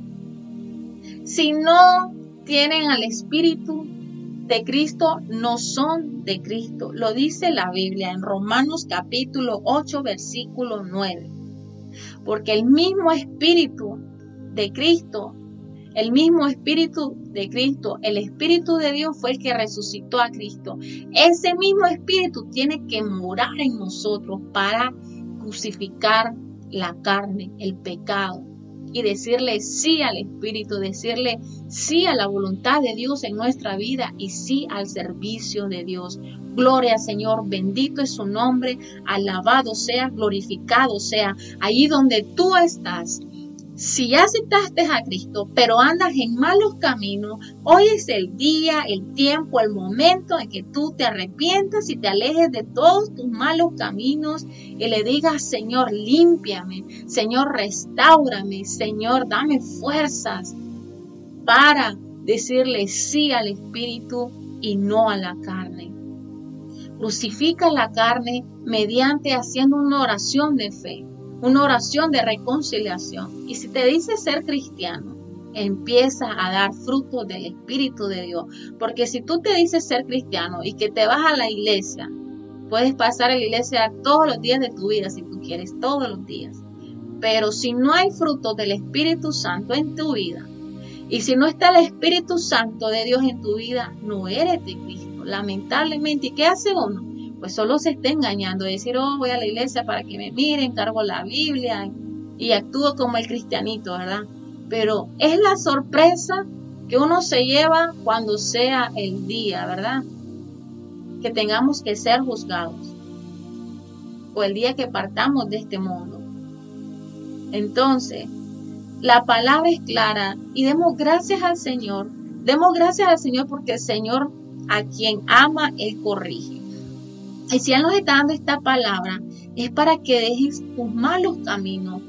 [1.25, 3.87] si no tienen al Espíritu
[4.47, 6.93] de Cristo, no son de Cristo.
[6.93, 11.31] Lo dice la Biblia en Romanos capítulo 8, versículo 9.
[12.25, 13.99] Porque el mismo Espíritu
[14.55, 15.35] de Cristo,
[15.95, 20.77] el mismo Espíritu de Cristo, el Espíritu de Dios fue el que resucitó a Cristo.
[20.81, 24.93] Ese mismo Espíritu tiene que morar en nosotros para
[25.41, 26.35] crucificar
[26.71, 28.43] la carne, el pecado
[28.93, 34.15] y decirle sí al Espíritu, decirle sí a la voluntad de Dios en nuestra vida
[34.19, 36.19] y sí al servicio de Dios.
[36.55, 43.21] Gloria Señor, bendito es su nombre, alabado sea, glorificado sea, ahí donde tú estás.
[43.77, 49.15] Si ya aceptaste a Cristo, pero andas en malos caminos, hoy es el día, el
[49.15, 53.73] tiempo, el momento en que tú te arrepientas y te alejes de todos tus malos
[53.77, 60.55] caminos y le digas, Señor, límpiame, Señor, restaurame, Señor, dame fuerzas
[61.45, 65.93] para decirle sí al Espíritu y no a la carne.
[66.99, 71.07] Crucifica la carne mediante haciendo una oración de fe
[71.45, 73.47] una oración de reconciliación.
[73.47, 75.15] Y si te dices ser cristiano,
[75.53, 78.47] empieza a dar fruto del Espíritu de Dios.
[78.79, 82.09] Porque si tú te dices ser cristiano y que te vas a la iglesia,
[82.71, 86.09] puedes pasar a la iglesia todos los días de tu vida si tú quieres, todos
[86.09, 86.57] los días.
[87.21, 90.49] Pero si no hay fruto del Espíritu Santo en tu vida,
[91.11, 94.79] y si no está el Espíritu Santo de Dios en tu vida, no eres de
[94.79, 96.29] Cristo, lamentablemente.
[96.29, 97.14] ¿Y qué hace uno?
[97.41, 100.73] Pues solo se está engañando, decir, oh, voy a la iglesia para que me miren,
[100.73, 101.91] cargo la Biblia
[102.39, 104.23] y actúo como el cristianito, ¿verdad?
[104.69, 106.47] Pero es la sorpresa
[106.89, 110.03] que uno se lleva cuando sea el día, ¿verdad?
[111.23, 112.95] Que tengamos que ser juzgados.
[114.35, 116.21] O el día que partamos de este mundo.
[117.53, 118.27] Entonces,
[119.01, 122.11] la palabra es clara y demos gracias al Señor.
[122.11, 124.33] Demos gracias al Señor porque el Señor
[124.69, 126.64] a quien ama, Él corrige.
[127.53, 129.21] Él nos está dando esta palabra,
[129.55, 132.03] es para que dejes tus malos caminos,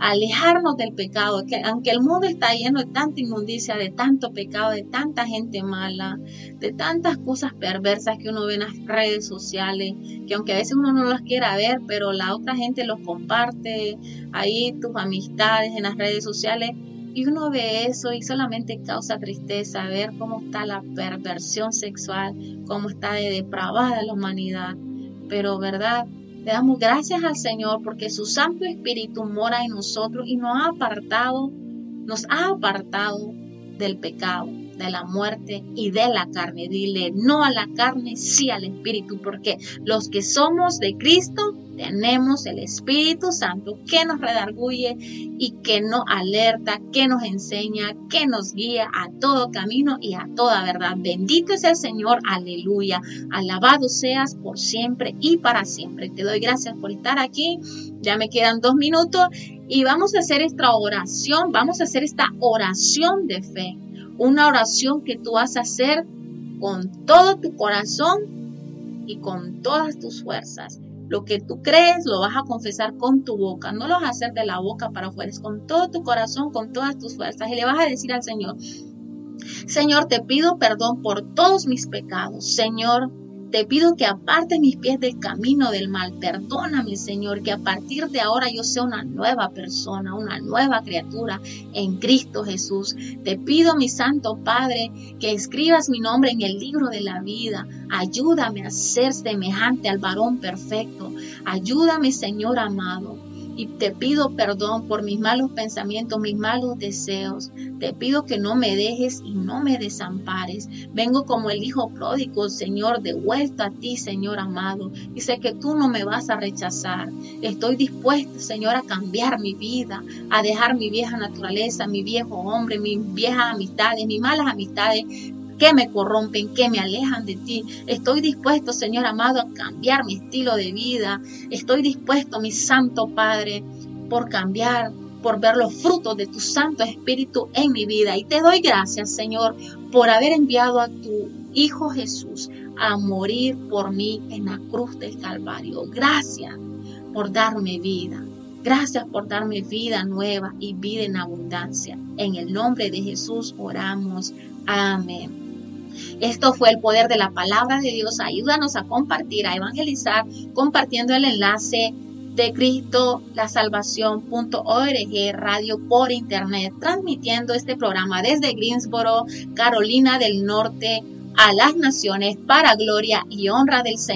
[0.00, 4.70] alejarnos del pecado, que aunque el mundo está lleno de tanta inmundicia, de tanto pecado,
[4.70, 6.18] de tanta gente mala,
[6.58, 9.94] de tantas cosas perversas que uno ve en las redes sociales,
[10.26, 13.98] que aunque a veces uno no las quiera ver, pero la otra gente los comparte,
[14.32, 16.70] ahí tus amistades en las redes sociales,
[17.14, 22.34] y uno ve eso y solamente causa tristeza ver cómo está la perversión sexual,
[22.66, 24.76] cómo está de depravada la humanidad.
[25.28, 26.06] Pero, ¿verdad?
[26.06, 30.68] Le damos gracias al Señor porque su Santo Espíritu mora en nosotros y nos ha
[30.68, 33.32] apartado, nos ha apartado
[33.78, 36.68] del pecado de la muerte y de la carne.
[36.68, 42.44] Dile no a la carne, sí al Espíritu, porque los que somos de Cristo tenemos
[42.44, 48.52] el Espíritu Santo que nos redarguye y que nos alerta, que nos enseña, que nos
[48.52, 50.96] guía a todo camino y a toda verdad.
[50.98, 53.00] Bendito es el Señor, aleluya.
[53.30, 56.10] Alabado seas por siempre y para siempre.
[56.10, 57.58] Te doy gracias por estar aquí.
[58.02, 59.28] Ya me quedan dos minutos
[59.68, 63.78] y vamos a hacer esta oración, vamos a hacer esta oración de fe
[64.20, 66.06] una oración que tú vas a hacer
[66.60, 70.78] con todo tu corazón y con todas tus fuerzas.
[71.08, 74.10] Lo que tú crees lo vas a confesar con tu boca, no lo vas a
[74.10, 77.48] hacer de la boca para afuera, es con todo tu corazón, con todas tus fuerzas.
[77.50, 78.56] Y le vas a decir al Señor,
[79.66, 82.54] Señor, te pido perdón por todos mis pecados.
[82.54, 83.10] Señor,
[83.50, 86.12] te pido que aparte mis pies del camino del mal.
[86.20, 91.40] Perdóname, Señor, que a partir de ahora yo sea una nueva persona, una nueva criatura
[91.72, 92.94] en Cristo Jesús.
[93.24, 97.66] Te pido, mi Santo Padre, que escribas mi nombre en el libro de la vida.
[97.90, 101.12] Ayúdame a ser semejante al varón perfecto.
[101.44, 103.29] Ayúdame, Señor amado
[103.60, 107.52] y te pido perdón por mis malos pensamientos, mis malos deseos.
[107.78, 110.66] Te pido que no me dejes y no me desampares.
[110.94, 114.90] Vengo como el Hijo pródigo, Señor, de vuelta a ti, Señor amado.
[115.14, 117.10] Y sé que tú no me vas a rechazar.
[117.42, 122.78] Estoy dispuesto, Señor, a cambiar mi vida, a dejar mi vieja naturaleza, mi viejo hombre,
[122.78, 125.04] mis viejas amistades, mis malas amistades
[125.60, 127.62] que me corrompen, que me alejan de ti.
[127.86, 131.20] Estoy dispuesto, Señor amado, a cambiar mi estilo de vida.
[131.50, 133.62] Estoy dispuesto, mi Santo Padre,
[134.08, 134.90] por cambiar,
[135.22, 138.16] por ver los frutos de tu Santo Espíritu en mi vida.
[138.16, 139.54] Y te doy gracias, Señor,
[139.92, 142.48] por haber enviado a tu Hijo Jesús
[142.78, 145.82] a morir por mí en la cruz del Calvario.
[145.90, 146.54] Gracias
[147.12, 148.24] por darme vida.
[148.62, 151.98] Gracias por darme vida nueva y vida en abundancia.
[152.16, 154.32] En el nombre de Jesús oramos.
[154.66, 155.39] Amén.
[156.20, 158.20] Esto fue el poder de la palabra de Dios.
[158.20, 160.24] Ayúdanos a compartir, a evangelizar,
[160.54, 161.94] compartiendo el enlace
[162.34, 171.02] de Cristo la salvación.org radio por internet, transmitiendo este programa desde Greensboro, Carolina del Norte,
[171.36, 174.08] a las naciones para gloria y honra del Señor.